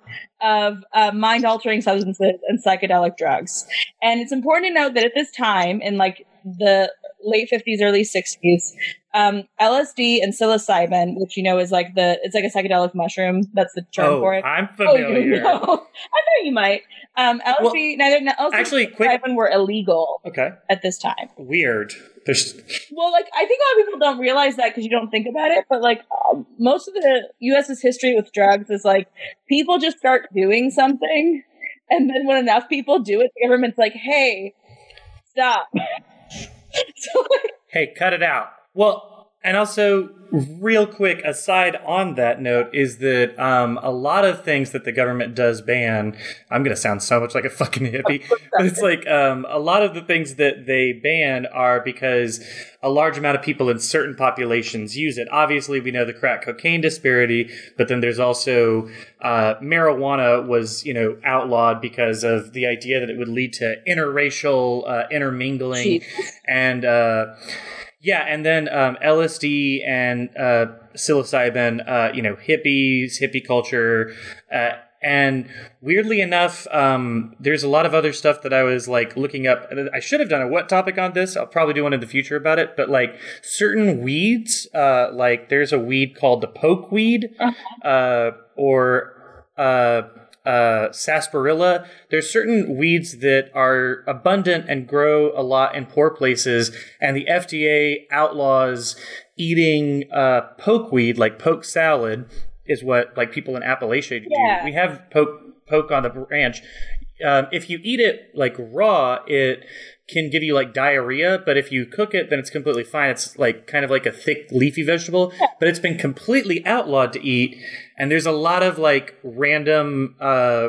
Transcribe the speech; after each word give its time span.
of 0.42 0.82
uh, 0.94 1.12
mind 1.12 1.44
altering 1.44 1.82
substances 1.82 2.40
and 2.48 2.64
psychedelic 2.64 3.18
drugs. 3.18 3.66
And 4.02 4.20
it's 4.20 4.32
important 4.32 4.68
to 4.68 4.72
note 4.74 4.94
that 4.94 5.04
at 5.04 5.12
this 5.14 5.30
time, 5.30 5.82
in 5.82 5.98
like 5.98 6.26
the 6.42 6.90
late 7.24 7.48
50s, 7.52 7.82
early 7.82 8.02
60s, 8.02 8.72
um, 9.14 9.44
LSD 9.60 10.22
and 10.22 10.32
psilocybin, 10.32 11.14
which 11.18 11.36
you 11.36 11.42
know 11.42 11.58
is 11.58 11.70
like 11.70 11.94
the, 11.94 12.18
it's 12.22 12.34
like 12.34 12.44
a 12.44 12.48
psychedelic 12.50 12.94
mushroom. 12.94 13.42
That's 13.52 13.72
the 13.74 13.82
term 13.94 14.14
Oh, 14.14 14.20
for 14.20 14.34
it. 14.34 14.44
I'm 14.44 14.68
Oh, 14.72 14.76
familiar. 14.76 15.18
you 15.36 15.40
know. 15.40 15.52
I 15.60 15.60
thought 15.66 16.44
you 16.44 16.52
might. 16.52 16.82
Um, 17.16 17.40
LSD, 17.46 17.96
neither 17.96 18.18
LSD 18.26 18.52
actually, 18.52 18.84
and 18.86 18.96
quick- 18.96 19.22
psilocybin 19.22 19.36
were 19.36 19.48
illegal 19.48 20.20
Okay. 20.26 20.50
at 20.68 20.82
this 20.82 20.98
time. 20.98 21.28
Weird. 21.36 21.92
There's 22.26 22.54
Well, 22.90 23.12
like 23.12 23.26
I 23.36 23.44
think 23.46 23.60
a 23.60 23.64
lot 23.64 23.80
of 23.80 23.86
people 23.86 24.00
don't 24.00 24.18
realize 24.18 24.56
that 24.56 24.70
because 24.70 24.82
you 24.84 24.90
don't 24.90 25.10
think 25.10 25.26
about 25.28 25.50
it. 25.50 25.66
But 25.68 25.82
like 25.82 26.02
um, 26.30 26.46
most 26.58 26.88
of 26.88 26.94
the 26.94 27.28
U.S.'s 27.40 27.80
history 27.82 28.14
with 28.16 28.32
drugs 28.32 28.70
is 28.70 28.84
like 28.84 29.08
people 29.48 29.78
just 29.78 29.98
start 29.98 30.28
doing 30.34 30.70
something, 30.70 31.42
and 31.90 32.08
then 32.10 32.26
when 32.26 32.38
enough 32.38 32.68
people 32.68 32.98
do 32.98 33.20
it, 33.20 33.30
the 33.36 33.46
government's 33.46 33.76
like, 33.78 33.92
"Hey, 33.92 34.54
stop." 35.30 35.68
so 36.96 37.20
like, 37.30 37.52
hey, 37.68 37.94
cut 37.96 38.12
it 38.12 38.22
out. 38.22 38.48
Well, 38.74 39.13
And 39.44 39.58
also, 39.58 40.08
real 40.32 40.86
quick 40.86 41.22
aside 41.24 41.76
on 41.84 42.14
that 42.14 42.40
note 42.40 42.68
is 42.72 42.98
that 42.98 43.38
um, 43.38 43.78
a 43.82 43.90
lot 43.90 44.24
of 44.24 44.42
things 44.42 44.70
that 44.72 44.84
the 44.84 44.90
government 44.90 45.34
does 45.34 45.60
ban. 45.60 46.16
I'm 46.50 46.62
going 46.62 46.74
to 46.74 46.80
sound 46.80 47.02
so 47.02 47.20
much 47.20 47.34
like 47.34 47.44
a 47.44 47.50
fucking 47.50 47.92
hippie, 47.92 48.26
but 48.52 48.66
it's 48.66 48.80
like 48.80 49.06
um, 49.06 49.46
a 49.48 49.58
lot 49.58 49.82
of 49.82 49.94
the 49.94 50.00
things 50.00 50.36
that 50.36 50.66
they 50.66 50.92
ban 50.92 51.46
are 51.46 51.80
because 51.80 52.44
a 52.82 52.88
large 52.88 53.16
amount 53.16 53.36
of 53.36 53.42
people 53.42 53.70
in 53.70 53.78
certain 53.78 54.14
populations 54.14 54.96
use 54.96 55.18
it. 55.18 55.28
Obviously, 55.30 55.78
we 55.80 55.90
know 55.90 56.04
the 56.04 56.14
crack 56.14 56.42
cocaine 56.42 56.80
disparity, 56.80 57.50
but 57.76 57.88
then 57.88 58.00
there's 58.00 58.18
also 58.18 58.88
uh, 59.22 59.54
marijuana 59.62 60.46
was 60.46 60.84
you 60.84 60.94
know 60.94 61.16
outlawed 61.24 61.80
because 61.80 62.24
of 62.24 62.52
the 62.54 62.66
idea 62.66 62.98
that 62.98 63.10
it 63.10 63.18
would 63.18 63.28
lead 63.28 63.52
to 63.52 63.76
interracial 63.86 64.88
uh, 64.88 65.06
intermingling 65.10 66.02
and. 66.48 66.84
Uh, 66.84 67.34
yeah, 68.04 68.24
and 68.28 68.44
then 68.44 68.68
um, 68.68 68.98
LSD 69.02 69.80
and 69.88 70.28
uh, 70.36 70.66
psilocybin, 70.94 71.88
uh, 71.88 72.12
you 72.12 72.20
know, 72.20 72.36
hippies, 72.36 73.18
hippie 73.18 73.44
culture, 73.44 74.14
uh, 74.52 74.72
and 75.02 75.48
weirdly 75.80 76.20
enough, 76.20 76.66
um, 76.70 77.34
there's 77.40 77.62
a 77.62 77.68
lot 77.68 77.86
of 77.86 77.94
other 77.94 78.12
stuff 78.12 78.42
that 78.42 78.52
I 78.52 78.62
was 78.62 78.88
like 78.88 79.16
looking 79.16 79.46
up. 79.46 79.70
I 79.92 80.00
should 80.00 80.20
have 80.20 80.28
done 80.28 80.42
a 80.42 80.48
what 80.48 80.68
topic 80.68 80.98
on 80.98 81.12
this. 81.12 81.36
I'll 81.36 81.46
probably 81.46 81.74
do 81.74 81.82
one 81.82 81.92
in 81.92 82.00
the 82.00 82.06
future 82.06 82.36
about 82.36 82.58
it. 82.58 82.74
But 82.76 82.88
like 82.88 83.18
certain 83.42 84.02
weeds, 84.02 84.66
uh, 84.74 85.10
like 85.12 85.50
there's 85.50 85.72
a 85.72 85.78
weed 85.78 86.16
called 86.18 86.40
the 86.40 86.48
poke 86.48 86.90
weed, 86.90 87.34
uh, 87.84 88.30
or 88.56 89.44
uh, 90.44 90.92
sarsaparilla. 90.92 91.86
There's 92.10 92.30
certain 92.30 92.76
weeds 92.76 93.18
that 93.18 93.50
are 93.54 94.04
abundant 94.06 94.66
and 94.68 94.86
grow 94.86 95.32
a 95.38 95.42
lot 95.42 95.74
in 95.74 95.86
poor 95.86 96.10
places, 96.10 96.70
and 97.00 97.16
the 97.16 97.26
FDA 97.26 98.06
outlaws 98.10 98.96
eating 99.36 100.10
uh, 100.12 100.42
poke 100.58 100.92
weed, 100.92 101.18
like 101.18 101.38
poke 101.38 101.64
salad, 101.64 102.26
is 102.66 102.82
what 102.84 103.16
like 103.16 103.32
people 103.32 103.56
in 103.56 103.62
Appalachia 103.62 104.22
do. 104.22 104.28
Yeah. 104.30 104.64
We 104.64 104.72
have 104.72 105.02
poke 105.10 105.66
poke 105.66 105.90
on 105.90 106.02
the 106.02 106.10
ranch. 106.10 106.62
Um, 107.24 107.46
if 107.52 107.70
you 107.70 107.78
eat 107.82 108.00
it 108.00 108.30
like 108.34 108.56
raw, 108.58 109.20
it 109.26 109.64
can 110.08 110.28
give 110.30 110.42
you 110.42 110.54
like 110.54 110.74
diarrhea, 110.74 111.42
but 111.44 111.56
if 111.56 111.72
you 111.72 111.86
cook 111.86 112.14
it, 112.14 112.28
then 112.30 112.38
it's 112.38 112.50
completely 112.50 112.84
fine. 112.84 113.10
It's 113.10 113.38
like 113.38 113.66
kind 113.66 113.84
of 113.84 113.90
like 113.90 114.04
a 114.06 114.12
thick 114.12 114.48
leafy 114.50 114.82
vegetable, 114.82 115.32
but 115.58 115.68
it's 115.68 115.78
been 115.78 115.96
completely 115.96 116.64
outlawed 116.66 117.12
to 117.14 117.24
eat. 117.26 117.56
And 117.98 118.10
there's 118.10 118.26
a 118.26 118.32
lot 118.32 118.62
of 118.62 118.78
like 118.78 119.14
random, 119.22 120.16
uh, 120.20 120.68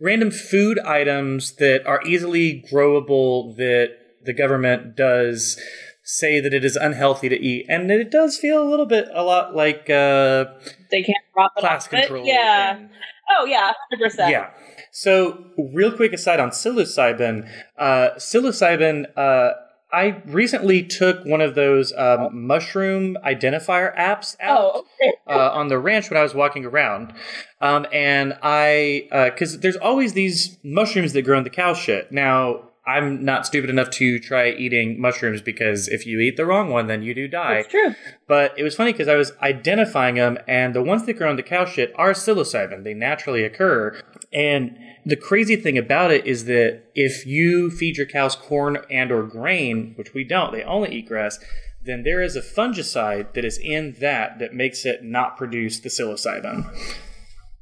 random 0.00 0.30
food 0.30 0.78
items 0.80 1.54
that 1.56 1.86
are 1.86 2.02
easily 2.04 2.64
growable 2.72 3.56
that 3.56 3.90
the 4.24 4.32
government 4.32 4.96
does 4.96 5.60
say 6.02 6.40
that 6.40 6.52
it 6.54 6.64
is 6.64 6.76
unhealthy 6.76 7.28
to 7.28 7.36
eat. 7.40 7.66
And 7.68 7.90
it 7.90 8.10
does 8.10 8.36
feel 8.36 8.62
a 8.62 8.68
little 8.68 8.86
bit 8.86 9.06
a 9.14 9.22
lot 9.22 9.54
like, 9.54 9.88
uh, 9.88 10.46
They 10.90 11.02
can't 11.02 11.18
drop 11.34 11.54
class 11.56 11.86
control. 11.88 12.26
Yeah. 12.26 12.76
and- 12.76 12.90
Oh 13.38 13.44
yeah, 13.44 13.72
hundred 13.90 14.04
percent. 14.04 14.30
yeah. 14.30 14.50
So, 14.98 15.44
real 15.58 15.92
quick 15.92 16.14
aside 16.14 16.40
on 16.40 16.52
psilocybin, 16.52 17.46
uh, 17.76 18.12
psilocybin. 18.16 19.04
Uh, 19.14 19.50
I 19.92 20.22
recently 20.24 20.84
took 20.84 21.22
one 21.26 21.42
of 21.42 21.54
those 21.54 21.92
um, 21.92 22.46
mushroom 22.46 23.18
identifier 23.22 23.94
apps 23.94 24.36
out 24.40 24.58
Oh, 24.58 24.84
okay. 25.02 25.12
uh, 25.26 25.50
on 25.50 25.68
the 25.68 25.78
ranch 25.78 26.08
when 26.08 26.18
I 26.18 26.22
was 26.22 26.34
walking 26.34 26.64
around, 26.64 27.12
um, 27.60 27.86
and 27.92 28.38
I 28.42 29.30
because 29.34 29.60
there's 29.60 29.76
always 29.76 30.14
these 30.14 30.56
mushrooms 30.64 31.12
that 31.12 31.22
grow 31.22 31.36
in 31.36 31.44
the 31.44 31.50
cow 31.50 31.74
shit. 31.74 32.10
Now 32.10 32.62
I'm 32.86 33.24
not 33.24 33.46
stupid 33.46 33.68
enough 33.68 33.90
to 33.90 34.20
try 34.20 34.50
eating 34.50 35.00
mushrooms 35.00 35.42
because 35.42 35.88
if 35.88 36.06
you 36.06 36.20
eat 36.20 36.36
the 36.36 36.46
wrong 36.46 36.70
one, 36.70 36.86
then 36.86 37.02
you 37.02 37.14
do 37.14 37.26
die. 37.26 37.56
It's 37.56 37.68
true. 37.68 37.94
But 38.28 38.56
it 38.56 38.62
was 38.62 38.76
funny 38.76 38.92
because 38.92 39.08
I 39.08 39.16
was 39.16 39.32
identifying 39.42 40.14
them, 40.14 40.38
and 40.46 40.72
the 40.72 40.82
ones 40.82 41.04
that 41.06 41.14
grow 41.14 41.30
in 41.30 41.36
the 41.36 41.42
cow 41.42 41.64
shit 41.64 41.92
are 41.96 42.12
psilocybin. 42.12 42.84
They 42.84 42.94
naturally 42.94 43.42
occur. 43.42 44.00
And 44.32 44.78
the 45.04 45.16
crazy 45.16 45.56
thing 45.56 45.76
about 45.76 46.12
it 46.12 46.26
is 46.26 46.44
that 46.44 46.84
if 46.94 47.26
you 47.26 47.70
feed 47.70 47.96
your 47.96 48.06
cows 48.06 48.36
corn 48.36 48.78
and 48.88 49.10
or 49.10 49.24
grain, 49.24 49.94
which 49.96 50.14
we 50.14 50.22
don't, 50.22 50.52
they 50.52 50.62
only 50.62 50.92
eat 50.94 51.08
grass, 51.08 51.40
then 51.84 52.04
there 52.04 52.22
is 52.22 52.36
a 52.36 52.42
fungicide 52.42 53.32
that 53.34 53.44
is 53.44 53.58
in 53.58 53.96
that 54.00 54.38
that 54.38 54.54
makes 54.54 54.84
it 54.84 55.02
not 55.02 55.36
produce 55.36 55.80
the 55.80 55.88
psilocybin. 55.88 56.66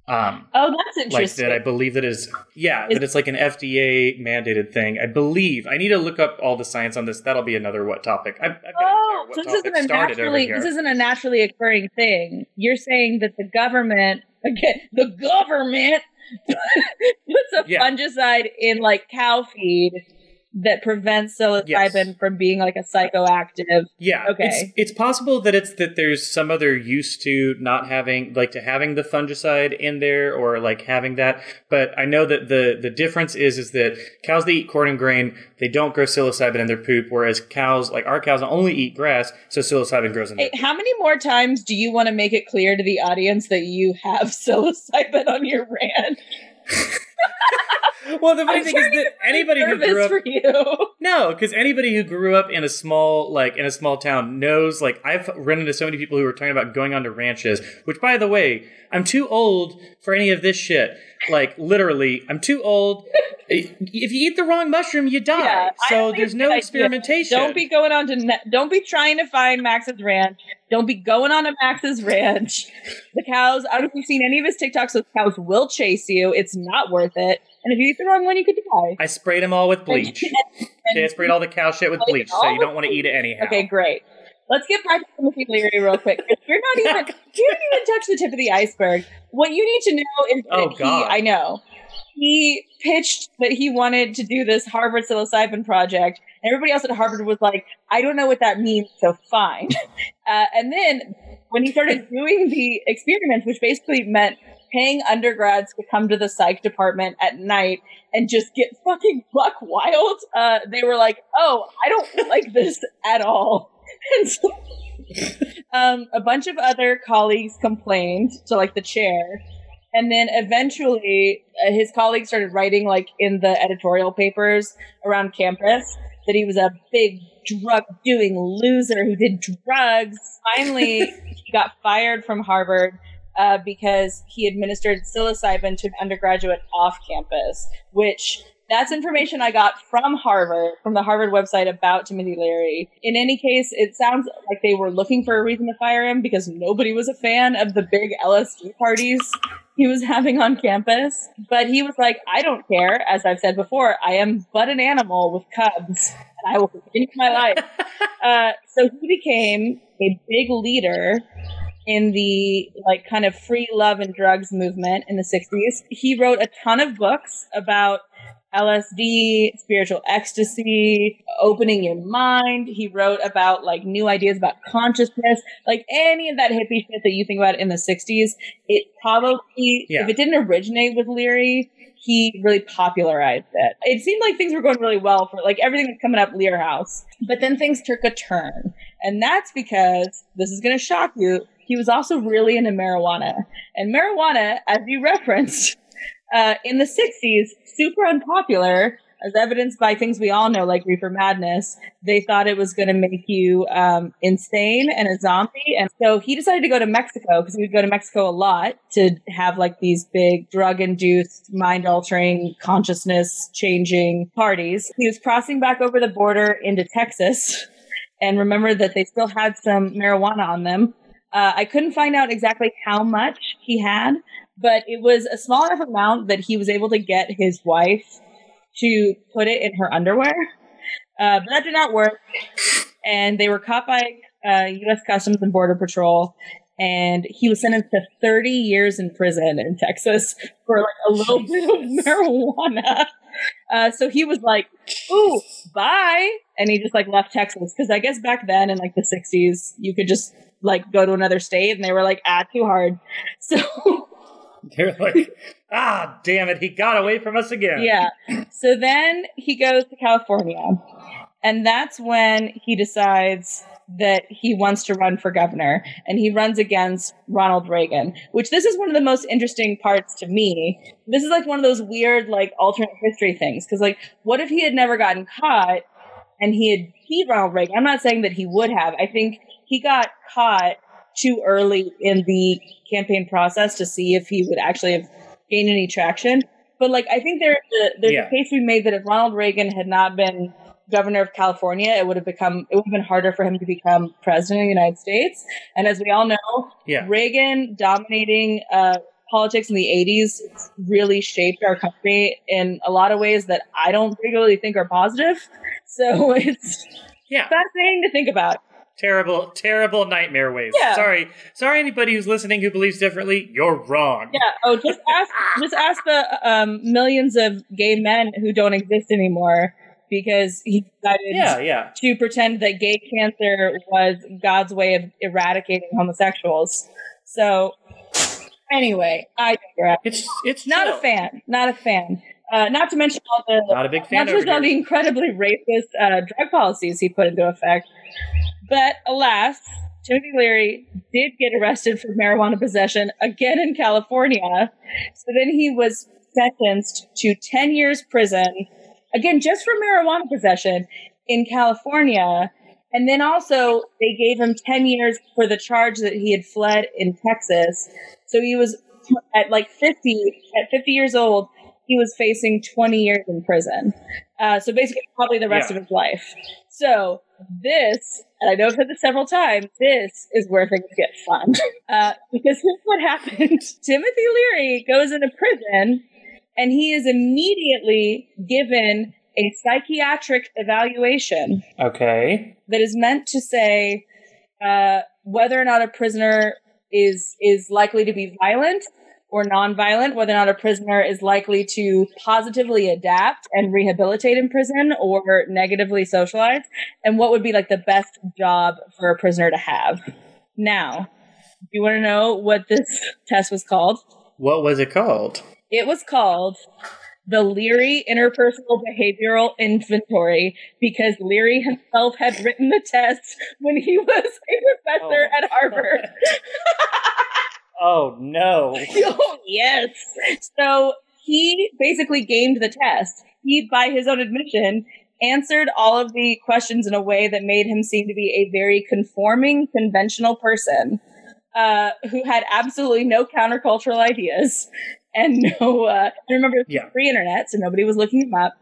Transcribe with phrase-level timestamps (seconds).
[0.06, 1.46] Um, Oh, that's like interesting.
[1.49, 4.99] that I believe that is yeah Is- that it's like an FDA mandated thing.
[5.02, 7.20] I believe I need to look up all the science on this.
[7.23, 8.37] That'll be another what topic.
[8.40, 12.44] I've, I've Oh, so this isn't a naturally this isn't a naturally occurring thing.
[12.56, 16.02] You're saying that the government again the government
[16.46, 17.80] puts a Yeah.
[17.88, 20.04] fungicide in like cow feed
[20.54, 22.14] that prevents psilocybin Yes.
[22.18, 23.84] from being like a psychoactive.
[23.99, 24.25] Yeah.
[24.30, 24.44] Okay.
[24.46, 28.61] It's it's possible that it's that there's some other use to not having like to
[28.61, 31.42] having the fungicide in there or like having that.
[31.68, 34.98] But I know that the the difference is is that cows that eat corn and
[34.98, 38.94] grain, they don't grow psilocybin in their poop, whereas cows like our cows only eat
[38.94, 42.14] grass, so psilocybin grows in their Hey, how many more times do you want to
[42.14, 46.18] make it clear to the audience that you have psilocybin on your ranch?
[48.20, 50.42] Well, the funny I'm thing is that anybody who grew up for you.
[51.00, 54.83] No, because anybody who grew up in a small like in a small town knows
[54.83, 57.61] like I've run into so many people who are talking about going onto ranches.
[57.85, 60.96] Which, by the way, I'm too old for any of this shit.
[61.31, 63.07] Like literally, I'm too old.
[63.48, 65.40] if you eat the wrong mushroom, you die.
[65.40, 66.59] Yeah, so there's no idea.
[66.59, 67.38] experimentation.
[67.38, 70.40] Don't be going on to ne- don't be trying to find Max's ranch.
[70.70, 72.66] Don't be going on to Max's ranch.
[73.14, 73.64] The cows.
[73.70, 74.92] I don't know if you've seen any of his TikToks.
[74.92, 76.33] Those cows will chase you.
[76.33, 77.40] It's not worth it.
[77.64, 78.97] And if you eat the wrong one, you could die.
[78.99, 80.25] I sprayed them all with bleach.
[80.93, 83.07] Okay, I sprayed all the cow shit with bleach, so you don't want to eat
[83.07, 83.47] it anyhow.
[83.47, 84.03] Okay, great.
[84.51, 86.21] Let's get back to Timothy Leary real quick.
[86.47, 86.97] You're not even
[87.35, 89.07] you didn't even touch the tip of the iceberg.
[89.31, 91.07] What you need to know is that Oh, he God.
[91.11, 91.62] I know.
[92.14, 96.90] He pitched that he wanted to do this Harvard psilocybin project, and everybody else at
[96.90, 99.69] Harvard was like, I don't know what that means, so fine.
[100.27, 101.14] Uh, and then
[101.51, 104.38] when he started doing the experiments, which basically meant
[104.74, 107.80] paying undergrads to come to the psych department at night
[108.12, 112.80] and just get fucking buck wild, uh, they were like, oh, I don't like this
[113.06, 113.70] at all.
[114.18, 114.50] And so
[115.72, 119.42] um, a bunch of other colleagues complained to like the chair.
[119.92, 125.96] And then eventually uh, his colleagues started writing like in the editorial papers around campus
[126.26, 130.18] that he was a big drug doing loser who did drugs.
[130.56, 131.00] Finally,
[131.44, 132.98] he got fired from Harvard
[133.37, 139.81] uh, because he administered psilocybin to an undergraduate off campus, which that's information I got
[139.90, 142.88] from Harvard, from the Harvard website about Timothy Leary.
[143.03, 146.23] In any case, it sounds like they were looking for a reason to fire him
[146.23, 149.20] because nobody was a fan of the big LSD parties
[149.77, 151.29] he was having on campus.
[151.51, 153.05] But he was like, I don't care.
[153.09, 156.12] As I've said before, I am but an animal with cubs.
[156.44, 157.64] And I will continue my life.
[158.25, 161.20] Uh, so he became a big leader
[161.87, 165.83] in the like kind of free love and drugs movement in the 60s.
[165.90, 168.01] He wrote a ton of books about
[168.55, 172.68] LSD, spiritual ecstasy, opening your mind.
[172.68, 177.11] He wrote about like new ideas about consciousness, like any of that hippie shit that
[177.11, 178.31] you think about in the 60s.
[178.68, 180.03] It probably, Yeah.
[180.05, 183.77] if it didn't originate with Leary, he really popularized it.
[183.83, 186.61] It seemed like things were going really well for like everything was coming up Lear
[186.61, 187.05] House.
[187.27, 188.75] But then things took a turn.
[189.03, 191.47] And that's because this is going to shock you.
[191.66, 193.44] He was also really into marijuana.
[193.77, 195.77] And marijuana, as you referenced,
[196.35, 201.09] uh, in the 60s, super unpopular, as evidenced by things we all know, like reefer
[201.09, 201.77] madness.
[202.03, 205.77] They thought it was going to make you um, insane and a zombie.
[205.79, 208.33] And so he decided to go to Mexico because he would go to Mexico a
[208.33, 214.92] lot to have like these big drug induced, mind altering, consciousness changing parties.
[214.98, 217.66] He was crossing back over the border into Texas
[218.20, 220.94] and remembered that they still had some marijuana on them.
[221.35, 224.14] Uh, I couldn't find out exactly how much he had,
[224.57, 228.20] but it was a small enough amount that he was able to get his wife
[228.77, 230.35] to put it in her underwear.
[231.18, 232.18] Uh, but that did not work.
[233.05, 234.03] And they were caught by
[234.49, 235.01] uh, U.S.
[235.07, 236.37] Customs and Border Patrol.
[236.79, 240.35] And he was sentenced to 30 years in prison in Texas
[240.66, 243.07] for like a little bit of marijuana.
[243.73, 244.66] Uh, so he was like,
[245.11, 245.40] ooh,
[245.75, 246.37] bye.
[246.59, 247.75] And he just like left Texas.
[247.77, 251.12] Cause I guess back then in like the 60s, you could just like go to
[251.12, 252.98] another state and they were like, ah, too hard.
[253.40, 254.09] So
[254.77, 255.37] They're like,
[255.70, 257.83] ah, damn it, he got away from us again.
[257.83, 258.09] Yeah.
[258.50, 260.62] So then he goes to California.
[261.42, 263.64] And that's when he decides
[263.98, 265.85] that he wants to run for governor.
[266.07, 270.14] And he runs against Ronald Reagan, which this is one of the most interesting parts
[270.20, 270.81] to me.
[271.07, 273.66] This is like one of those weird, like, alternate history things.
[273.66, 275.83] Because, like, what if he had never gotten caught
[276.40, 277.77] and he had beat Ronald Reagan?
[277.77, 278.94] I'm not saying that he would have.
[278.94, 280.77] I think he got caught
[281.16, 285.09] too early in the campaign process to see if he would actually have
[285.51, 286.42] gained any traction.
[286.79, 288.27] But like, I think there's a, there's Yeah.
[288.27, 290.53] a case be made that if Ronald Reagan had not been
[290.90, 293.64] governor of California, it would have become it would have been harder for him to
[293.64, 295.44] become president of the United States.
[295.77, 297.07] And as we all know, Yeah.
[297.09, 298.99] Reagan dominating uh,
[299.35, 300.40] politics in the 80s
[300.87, 304.88] really shaped our country in a lot of ways that I don't particularly think are
[304.88, 305.37] positive.
[305.87, 306.85] So it's
[307.29, 307.49] Yeah.
[307.49, 308.57] fascinating to think about.
[308.99, 310.73] Terrible, terrible nightmare ways.
[310.77, 310.94] Yeah.
[310.97, 311.29] Sorry.
[311.53, 313.49] Sorry anybody who's listening who believes differently.
[313.53, 314.31] You're wrong.
[314.33, 314.40] Yeah.
[314.64, 316.20] Oh, just ask, just ask the
[316.51, 319.75] um, millions of gay men who don't exist anymore
[320.11, 321.90] because he decided Yeah, yeah.
[321.97, 326.88] to pretend that gay cancer was God's way of eradicating homosexuals.
[327.25, 327.73] So,
[328.72, 329.57] anyway, I.
[330.05, 330.98] It's it's Not chill.
[330.98, 331.42] a fan.
[331.46, 332.22] Not a fan.
[332.53, 334.72] Uh, not to mention all the Not a big fan not over just all the
[334.72, 337.88] incredibly racist uh, drug policies he put into effect.
[338.68, 339.59] But alas,
[340.05, 344.70] Timothy Leary did get arrested for marijuana possession again in California.
[345.14, 348.66] So then he was sentenced to 10 years prison,
[349.14, 350.87] again, just for marijuana possession
[351.27, 352.50] in California.
[352.94, 356.87] And then also, they gave him 10 years for the charge that he had fled
[356.96, 357.88] in Texas.
[358.26, 358.80] So he was
[359.35, 360.22] at like 50,
[360.62, 361.48] at 50 years old,
[361.87, 363.92] he was facing 20 years in prison.
[364.40, 365.76] Uh, so basically, probably the rest Yeah.
[365.76, 366.35] of his life.
[366.70, 367.20] So
[367.62, 371.52] this, and I know I've said this several times, this is where things get fun.
[371.87, 373.61] Uh, because here's what happened.
[373.83, 376.02] Timothy Leary goes into prison
[376.57, 382.57] and he is immediately given a psychiatric evaluation Okay.
[382.68, 384.05] that is meant to say
[384.64, 386.55] uh, whether or not a prisoner
[386.92, 388.85] is is likely to be violent
[389.35, 394.49] or nonviolent, whether or not a prisoner is likely to positively adapt and rehabilitate in
[394.49, 396.62] prison or negatively socialize,
[397.03, 400.01] and what would be like the best job for a prisoner to have.
[400.57, 401.09] Now,
[401.61, 403.99] do you want to know what this test was called?
[404.37, 405.42] What was it called?
[405.68, 406.57] It was called
[407.26, 414.24] the Leary Interpersonal Behavioral Inventory because Leary himself had written the test when he was
[414.26, 415.38] a professor Oh.
[415.42, 416.08] at Harvard.
[417.80, 418.76] Oh no.
[418.96, 419.90] oh, yes.
[420.56, 423.24] So he basically gamed the test.
[423.42, 424.87] He, by his own admission,
[425.20, 428.56] answered all of the questions in a way that made him seem to be a
[428.56, 431.00] very conforming, conventional person
[431.54, 434.68] uh, who had absolutely no countercultural ideas
[435.14, 435.85] and no.
[435.85, 436.88] Uh, I remember it was Yeah.
[436.90, 438.55] free internet, so nobody was looking him up.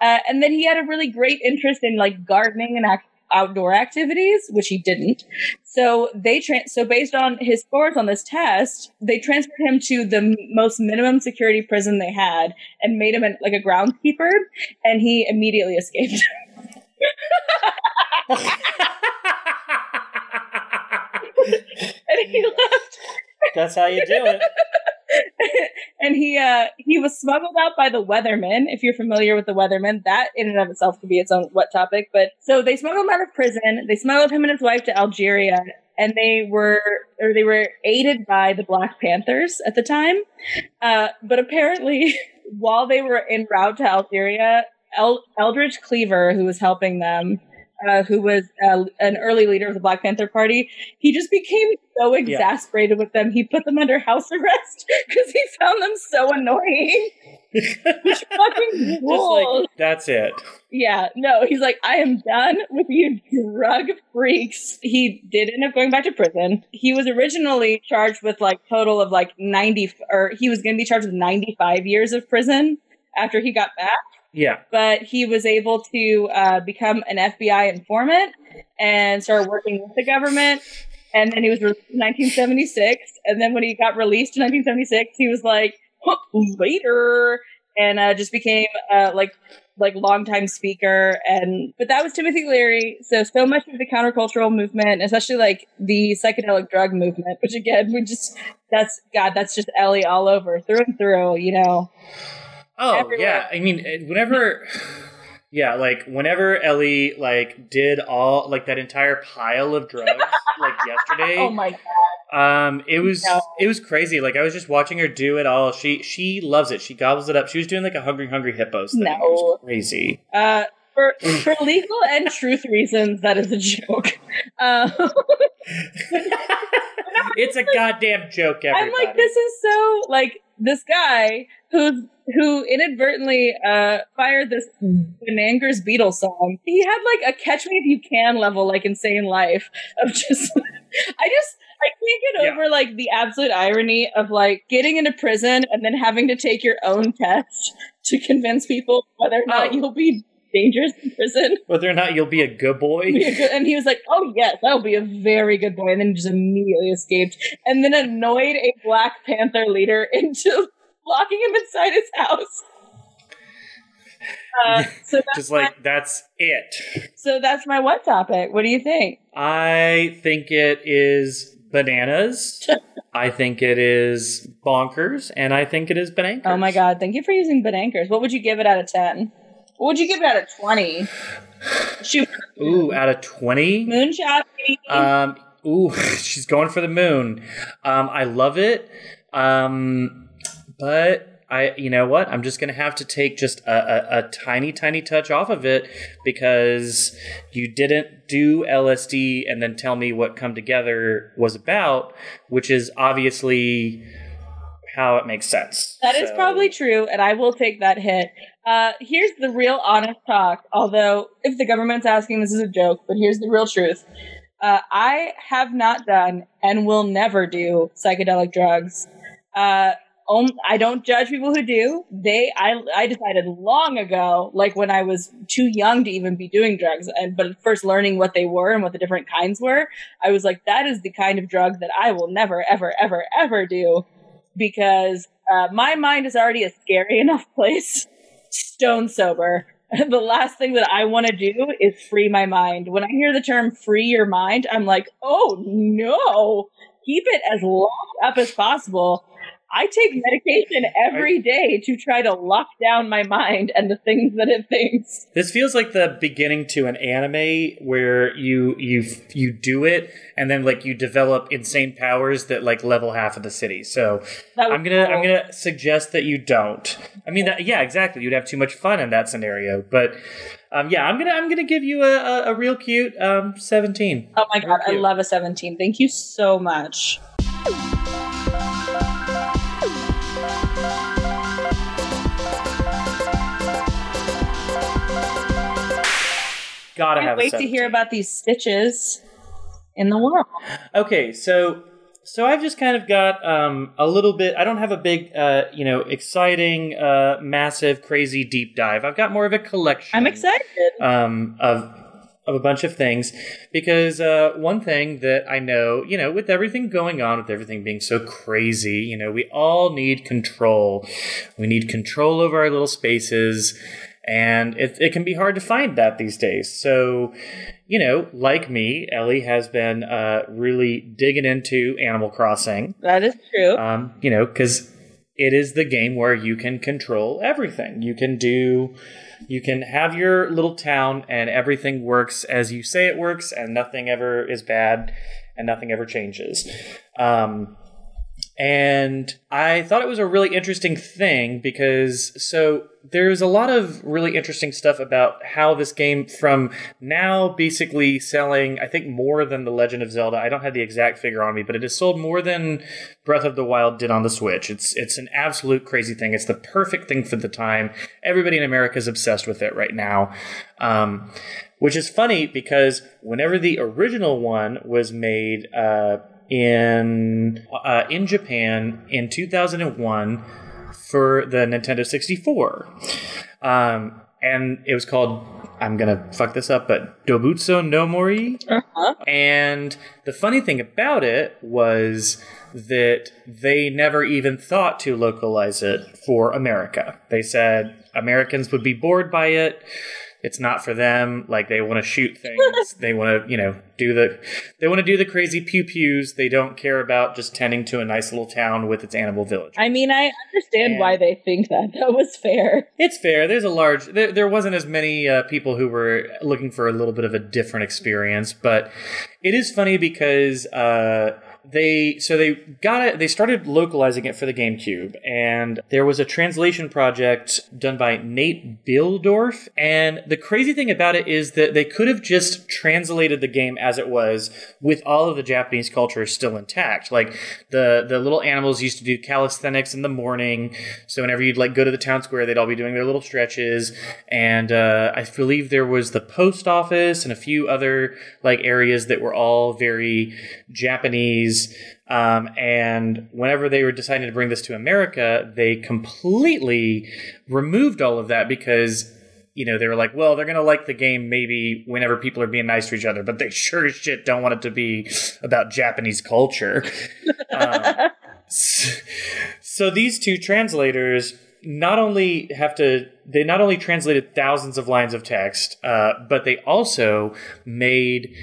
[0.00, 3.74] Uh, and then he had a really great interest in like gardening and ac- outdoor
[3.74, 5.24] activities, which he didn't.
[5.64, 10.04] So they tra- so based on his scores on this test, they transferred him to
[10.06, 14.30] the m- most minimum security prison they had and made him an, like a groundskeeper,
[14.84, 16.22] and he immediately escaped.
[22.08, 22.98] and he left
[23.54, 24.40] That's how you do it.
[26.00, 28.64] and he uh he was smuggled out by the weathermen.
[28.66, 31.48] If you're familiar with the weathermen that in and of itself could be its own
[31.52, 33.86] what topic but so they smuggled him out of prison.
[33.88, 35.58] They smuggled him and his wife to algeria
[35.98, 36.82] and they were
[37.20, 40.16] or they were aided by the black panthers at the time.
[40.82, 42.18] Uh but apparently
[42.58, 44.64] while they were en route to algeria
[44.96, 47.40] El- eldridge cleaver who was helping them
[47.88, 51.68] uh, who was uh, an early leader of the Black Panther Party, he just became
[51.98, 53.30] so exasperated with them.
[53.30, 57.10] He put them under house arrest because he found them so annoying.
[57.52, 59.62] Which fucking rules.
[59.62, 60.32] like that's it.
[60.70, 64.78] yeah, no, he's like, I am done with you drug freaks.
[64.82, 66.64] He did end up going back to prison.
[66.72, 70.78] He was originally charged with like total of like 90, or he was going to
[70.78, 72.78] be charged with 95 years of prison
[73.16, 73.90] after he got back
[74.36, 74.60] Yeah.
[74.70, 78.34] but he was able to uh, become an FBI informant
[78.78, 80.60] and start working with the government.
[81.14, 83.12] And then he was released in 1976.
[83.24, 87.40] And then when he got released in 1976, he was like, "Huh, later,
[87.78, 89.32] and uh, just became uh, like
[89.78, 91.18] like longtime speaker.
[91.26, 92.98] And but that was Timothy Leary.
[93.02, 97.92] So so much of the countercultural movement, especially like the psychedelic drug movement, which again
[97.92, 98.36] we just
[98.70, 101.38] that's God, that's just Ellie all over through and through.
[101.38, 101.90] You know.
[102.78, 103.26] Oh Everywhere.
[103.26, 104.66] yeah, I mean, whenever,
[105.50, 110.10] yeah, like whenever Ellie like did all like that entire pile of drugs
[110.60, 111.70] like yesterday, Oh my
[112.32, 112.66] God.
[112.68, 113.40] um, it was No.
[113.58, 114.20] it was crazy.
[114.20, 115.72] Like I was just watching her do it all.
[115.72, 116.80] She she loves it.
[116.82, 117.48] She gobbles it up.
[117.48, 119.02] She was doing like a hungry hungry hippos thing.
[119.06, 119.66] It was No.
[119.66, 120.20] crazy.
[120.34, 124.18] Uh, for for legal and truth reasons, that is a joke.
[124.58, 124.90] Uh,
[127.36, 128.64] it's a goddamn joke.
[128.64, 128.90] Everybody.
[128.90, 135.80] I'm like, this is so like this guy who who inadvertently uh fired this Banangers
[135.86, 136.58] Beatles song.
[136.64, 139.70] He had like a catch me if you can level like insane life
[140.02, 140.52] of just
[141.18, 142.52] I just I can't get Yeah.
[142.52, 146.64] over like the absolute irony of like getting into prison and then having to take
[146.64, 147.74] your own test
[148.06, 149.72] to convince people whether or not Oh.
[149.72, 150.24] you'll be
[150.56, 151.56] dangerous in prison.
[151.66, 153.02] whether or not you'll be a good boy.
[153.02, 156.00] a good, and he was like, "Oh yes, I'll be a very good boy," and
[156.00, 160.68] then just immediately escaped, and then annoyed a Black Panther leader into
[161.06, 162.62] locking him inside his house.
[164.66, 166.74] Uh, so that's Just my, like that's it.
[167.16, 168.52] so that's my what topic.
[168.52, 169.20] What do you think?
[169.34, 172.68] I think it is bananas.
[173.12, 176.42] I think it is bonkers, and I think it is banankers.
[176.46, 176.98] Oh my god!
[177.00, 178.08] Thank you for using banankers.
[178.08, 179.32] What would you give it out of ten?
[179.78, 181.06] What would you give it out of twenty?
[182.02, 182.28] Shoot,
[182.60, 183.86] Ooh, out of twenty.
[183.86, 184.42] moonshot.
[184.66, 184.78] baby.
[184.88, 185.36] Um,
[185.66, 187.42] ooh, she's going for the moon.
[187.84, 188.90] Um, I love it.
[189.32, 190.28] Um,
[190.78, 192.28] but I, you know what?
[192.28, 195.64] I'm just gonna have to take just a, a, a tiny, tiny touch off of
[195.64, 195.88] it
[196.24, 197.16] because
[197.52, 202.14] you didn't do LSD and then tell me what Come Together was about,
[202.48, 204.04] which is obviously
[204.96, 205.98] how it makes sense.
[206.02, 208.28] That is So- probably true, and I will take that hit.
[208.66, 210.64] Uh, here's the real honest talk.
[210.72, 214.04] Although, if the government's asking, this is a joke, but here's the real truth.
[214.60, 219.06] Uh, I have not done and will never do psychedelic drugs.
[219.54, 219.92] Uh,
[220.68, 222.04] I don't judge people who do.
[222.10, 226.48] They, I, I decided long ago, like when I was too young to even be
[226.48, 229.88] doing drugs, and but first learning what they were and what the different kinds were,
[230.24, 233.24] I was like, that is the kind of drug that I will never, ever, ever,
[233.38, 234.04] ever do
[234.56, 238.08] because uh, my mind is already a scary enough place,
[238.56, 239.66] stone sober.
[240.08, 242.88] the last thing that I want to do is free my mind.
[242.88, 246.68] When I hear the term free your mind, I'm like, oh no,
[247.04, 249.24] keep it as locked up as possible.
[249.72, 254.34] I take medication every day to try to lock down my mind and the things
[254.36, 255.26] that it thinks.
[255.34, 260.50] This feels like the beginning to an anime where you you you do it and
[260.50, 263.82] then like you develop insane powers that like level half of the city.
[263.82, 264.22] So
[264.58, 266.96] I'm gonna I'm gonna suggest that you don't.
[267.26, 268.22] I mean that yeah exactly.
[268.22, 269.82] You'd have too much fun in that scenario.
[269.82, 270.16] But
[270.72, 274.30] um, yeah, I'm gonna I'm gonna give you a, a, a real cute um, 17.
[274.36, 275.78] Oh my god, I love a 17.
[275.78, 277.20] Thank you so much.
[286.96, 287.38] Gotta Can't have.
[287.38, 289.20] wait to hear about these stitches
[289.94, 290.46] in the world.
[290.94, 291.82] Okay, so
[292.24, 294.56] so I've just kind of got um, a little bit.
[294.56, 299.04] I don't have a big, uh, you know, exciting, uh, massive, crazy deep dive.
[299.04, 300.16] I've got more of a collection.
[300.16, 300.66] I'm excited.
[301.00, 301.92] um, of
[302.46, 303.32] of a bunch of things
[303.72, 307.82] because uh, one thing that I know, you know, with everything going on, with everything
[307.82, 311.06] being so crazy, you know, we all need control.
[311.58, 313.76] We need control over our little spaces.
[314.26, 316.72] And it, it can be hard to find that these days.
[316.80, 317.32] So,
[317.86, 322.94] you know, like me, Ellie has been uh, really digging into Animal Crossing.
[323.00, 323.76] That is true.
[323.76, 324.90] Um, you know, because
[325.36, 328.02] it is the game where you can control everything.
[328.02, 328.94] You can do,
[329.46, 333.72] you can have your little town, and everything works as you say it works, and
[333.72, 335.12] nothing ever is bad,
[335.56, 336.68] and nothing ever changes.
[337.18, 337.76] Um,
[338.58, 344.02] and I thought it was a really interesting thing because so there's a lot of
[344.04, 349.64] really interesting stuff about how this game from now basically selling I think more than
[349.64, 350.36] The Legend of Zelda.
[350.36, 352.82] I don't have the exact figure on me, but it has sold more than
[353.24, 354.70] Breath of the Wild did on the Switch.
[354.70, 356.34] It's it's an absolute crazy thing.
[356.34, 357.90] It's the perfect thing for the time.
[358.22, 360.32] Everybody in America is obsessed with it right now.
[360.80, 361.30] Um,
[361.78, 369.04] which is funny because whenever the original one was made uh, in uh, in Japan
[369.08, 370.44] in 2001
[371.06, 372.88] for the Nintendo 64.
[373.62, 375.46] Um, and it was called
[375.80, 378.58] I'm gonna fuck this up, but Dobutsu no Mori.
[378.66, 379.14] Uh-huh.
[379.26, 382.42] And the funny thing about it was
[382.72, 387.18] that they never even thought to localize it for America.
[387.30, 389.82] They said Americans would be bored by it.
[390.46, 391.44] It's not for them.
[391.48, 392.94] Like they want to shoot things.
[393.00, 394.38] they want to, you know, do the
[394.78, 396.34] they want to do the crazy pew pews.
[396.34, 399.74] They don't care about just tending to a nice little town with its animal village.
[399.76, 401.90] I mean, I understand And- why they think that.
[401.94, 402.88] That was fair.
[402.96, 403.48] It's fair.
[403.48, 404.04] There's a large.
[404.06, 407.34] There, there wasn't as many uh, people who were looking for a little bit of
[407.34, 408.92] a different experience, but
[409.42, 411.40] it is funny because uh,
[411.72, 413.18] they so they got it.
[413.18, 418.18] They started localizing it for the GameCube, and there was a translation project done by
[418.18, 419.68] Nate Bihldorff.
[419.76, 423.78] And the crazy thing about it is that they could have just translated the game
[423.78, 424.50] as it was,
[424.80, 427.10] with all of the Japanese culture still intact.
[427.10, 427.38] Like
[427.70, 430.76] the the little animals used to do calisthenics in the morning,
[431.06, 433.20] so whenever you'd like go to the town square, they'd all be doing their little
[433.20, 433.92] stretches.
[434.28, 439.06] And uh, I believe there was the post office and a few other like areas
[439.06, 440.34] that were all very
[440.70, 441.55] Japanese.
[442.08, 447.10] Um, and whenever they were deciding to bring this to America, they completely
[447.48, 449.12] removed all of that because
[449.56, 452.42] you know, they were like, well, they're going to like the game maybe whenever people
[452.42, 454.70] are being nice to each other, but they sure as shit don't want it to
[454.70, 455.10] be
[455.42, 456.84] about Japanese culture.
[457.56, 458.10] um,
[458.46, 459.00] s-
[459.62, 465.14] so these two translators not only have to, they not only translated thousands of lines
[465.14, 468.34] of text, uh, but they also made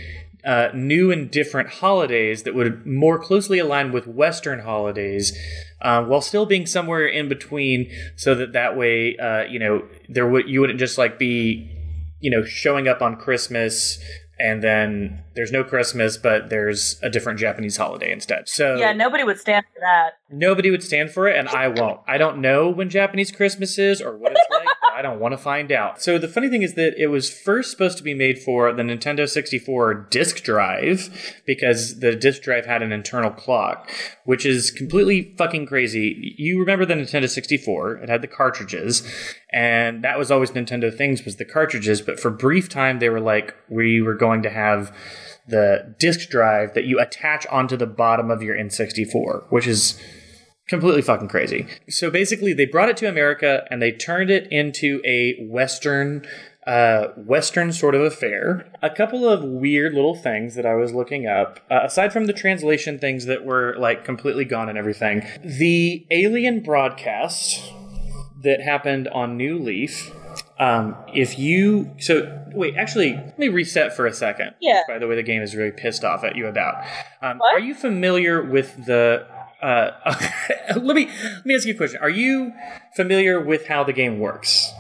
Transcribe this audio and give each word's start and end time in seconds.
uh, 0.46 0.70
new 0.74 1.12
and 1.12 1.32
different 1.32 1.70
holidays 1.70 2.44
that 2.44 2.54
would 2.54 2.86
more 2.86 3.18
closely 3.18 3.60
align 3.60 3.92
with 3.92 4.08
Western 4.08 4.60
holidays, 4.60 5.38
uh, 5.82 6.04
while 6.04 6.22
still 6.22 6.46
being 6.46 6.66
somewhere 6.66 7.06
in 7.08 7.30
between, 7.30 7.90
so 8.16 8.36
that 8.36 8.54
that 8.54 8.76
way, 8.78 9.18
uh, 9.18 9.44
you 9.44 9.60
know, 9.60 9.84
there 10.10 10.28
would 10.28 10.48
you 10.50 10.62
wouldn't 10.62 10.80
just 10.80 10.98
like 10.98 11.18
be, 11.18 11.70
you 12.20 12.32
know, 12.32 12.44
showing 12.44 12.88
up 12.88 13.02
on 13.02 13.16
Christmas 13.16 14.00
and 14.40 14.64
then 14.64 15.24
there's 15.36 15.52
no 15.52 15.64
Christmas, 15.64 16.18
but 16.18 16.50
there's 16.50 17.00
a 17.04 17.10
different 17.10 17.40
Japanese 17.40 17.78
holiday 17.78 18.12
instead. 18.12 18.50
So 18.50 18.76
Yeah, 18.76 18.92
nobody 18.92 19.24
would 19.24 19.40
stand 19.40 19.64
for 19.74 19.80
that. 19.80 20.18
nobody 20.30 20.72
would 20.72 20.84
stand 20.84 21.12
for 21.12 21.28
it, 21.28 21.38
and 21.38 21.48
I 21.48 21.68
won't. 21.68 22.02
I 22.08 22.18
don't 22.18 22.40
know 22.40 22.70
when 22.70 22.90
Japanese 22.90 23.32
Christmas 23.32 23.78
is 23.78 24.02
or 24.02 24.18
what 24.18 24.32
it's 24.32 24.42
like. 24.50 24.63
I 24.94 25.02
don't 25.02 25.20
want 25.20 25.32
to 25.32 25.38
find 25.38 25.72
out. 25.72 26.02
So 26.04 26.20
the 26.20 26.28
funny 26.28 26.50
thing 26.50 26.62
is 26.62 26.76
that 26.76 26.94
it 26.98 27.08
was 27.08 27.34
first 27.34 27.72
supposed 27.72 27.98
to 27.98 28.04
be 28.04 28.14
made 28.14 28.38
for 28.38 28.72
the 28.72 28.84
Nintendo 28.84 29.28
64 29.28 30.08
disk 30.12 30.44
drive 30.44 31.42
because 31.48 32.00
the 32.00 32.16
disk 32.16 32.44
drive 32.44 32.68
had 32.68 32.84
an 32.84 32.92
internal 32.92 33.32
clock, 33.32 33.90
which 34.26 34.46
is 34.46 34.70
completely 34.70 35.34
fucking 35.38 35.66
crazy. 35.66 36.36
You 36.38 36.60
remember 36.60 36.86
the 36.86 36.94
Nintendo 36.94 37.28
64? 37.28 37.98
It 37.98 38.10
had 38.10 38.22
the 38.22 38.28
cartridges, 38.28 39.02
and 39.52 40.04
that 40.04 40.20
was 40.20 40.30
always 40.30 40.52
Nintendo 40.52 40.96
things 40.96 41.26
was 41.26 41.38
the 41.38 41.46
cartridges. 41.46 42.02
But 42.02 42.20
for 42.20 42.30
brief 42.30 42.70
time, 42.70 43.00
they 43.00 43.10
were 43.10 43.22
like, 43.22 43.56
we 43.70 44.00
were 44.02 44.16
going 44.16 44.44
to 44.44 44.50
have 44.52 44.96
the 45.48 45.96
disk 46.00 46.30
drive 46.30 46.76
that 46.76 46.86
you 46.86 47.00
attach 47.00 47.48
onto 47.48 47.76
the 47.76 47.88
bottom 47.88 48.30
of 48.30 48.44
your 48.44 48.56
N64, 48.56 49.46
which 49.50 49.66
is 49.66 50.00
completely 50.68 51.02
fucking 51.02 51.28
crazy. 51.28 51.68
So 51.90 52.10
basically, 52.10 52.54
they 52.54 52.66
brought 52.66 52.90
it 52.90 52.98
to 52.98 53.08
America 53.10 53.66
and 53.70 53.82
they 53.82 53.92
turned 53.92 54.30
it 54.30 54.52
into 54.52 55.02
a 55.06 55.38
Western. 55.48 56.26
Uh, 56.66 57.08
Western 57.18 57.74
sort 57.74 57.94
of 57.94 58.00
affair. 58.02 58.72
A 58.82 58.90
couple 58.90 59.28
of 59.28 59.44
weird 59.44 59.94
little 59.94 60.16
things 60.16 60.56
that 60.56 60.66
I 60.66 60.76
was 60.76 60.94
looking 60.94 61.28
up, 61.28 61.60
uh, 61.70 61.82
aside 61.84 62.14
from 62.14 62.26
the 62.26 62.32
translation 62.32 62.98
things 63.00 63.26
that 63.26 63.44
were 63.44 63.76
like 63.78 64.06
completely 64.06 64.46
gone 64.46 64.70
and 64.70 64.78
everything. 64.78 65.28
The 65.44 66.06
Alien 66.10 66.62
broadcast 66.64 67.62
that 68.44 68.62
happened 68.62 69.10
on 69.10 69.36
New 69.36 69.60
Leaf. 69.60 70.10
Um, 70.58 70.96
if 71.14 71.38
you 71.38 71.92
so 72.00 72.46
wait, 72.54 72.78
actually, 72.78 73.14
let 73.14 73.38
me 73.38 73.50
reset 73.50 73.94
for 73.94 74.06
a 74.06 74.14
second. 74.14 74.52
Yeah. 74.62 74.84
By 74.88 75.00
the 75.00 75.08
way, 75.08 75.18
the 75.18 75.24
game 75.24 75.42
is 75.42 75.56
really 75.56 75.72
pissed 75.72 76.06
off 76.06 76.24
at 76.24 76.38
you 76.38 76.48
about. 76.48 76.76
Um, 77.22 77.40
What? 77.40 77.56
are 77.56 77.60
you 77.60 77.76
familiar 77.76 78.42
with 78.42 78.86
the? 78.86 79.28
Uh, 79.64 79.92
let 80.76 80.96
me 80.96 81.06
let 81.06 81.46
me 81.46 81.56
ask 81.56 81.66
you 81.66 81.74
a 81.74 81.78
question. 81.78 82.00
Are 82.02 82.10
you 82.10 82.54
familiar 82.96 83.40
with 83.40 83.68
how 83.68 83.84
the 83.84 83.94
game 83.94 84.20
works? 84.20 84.72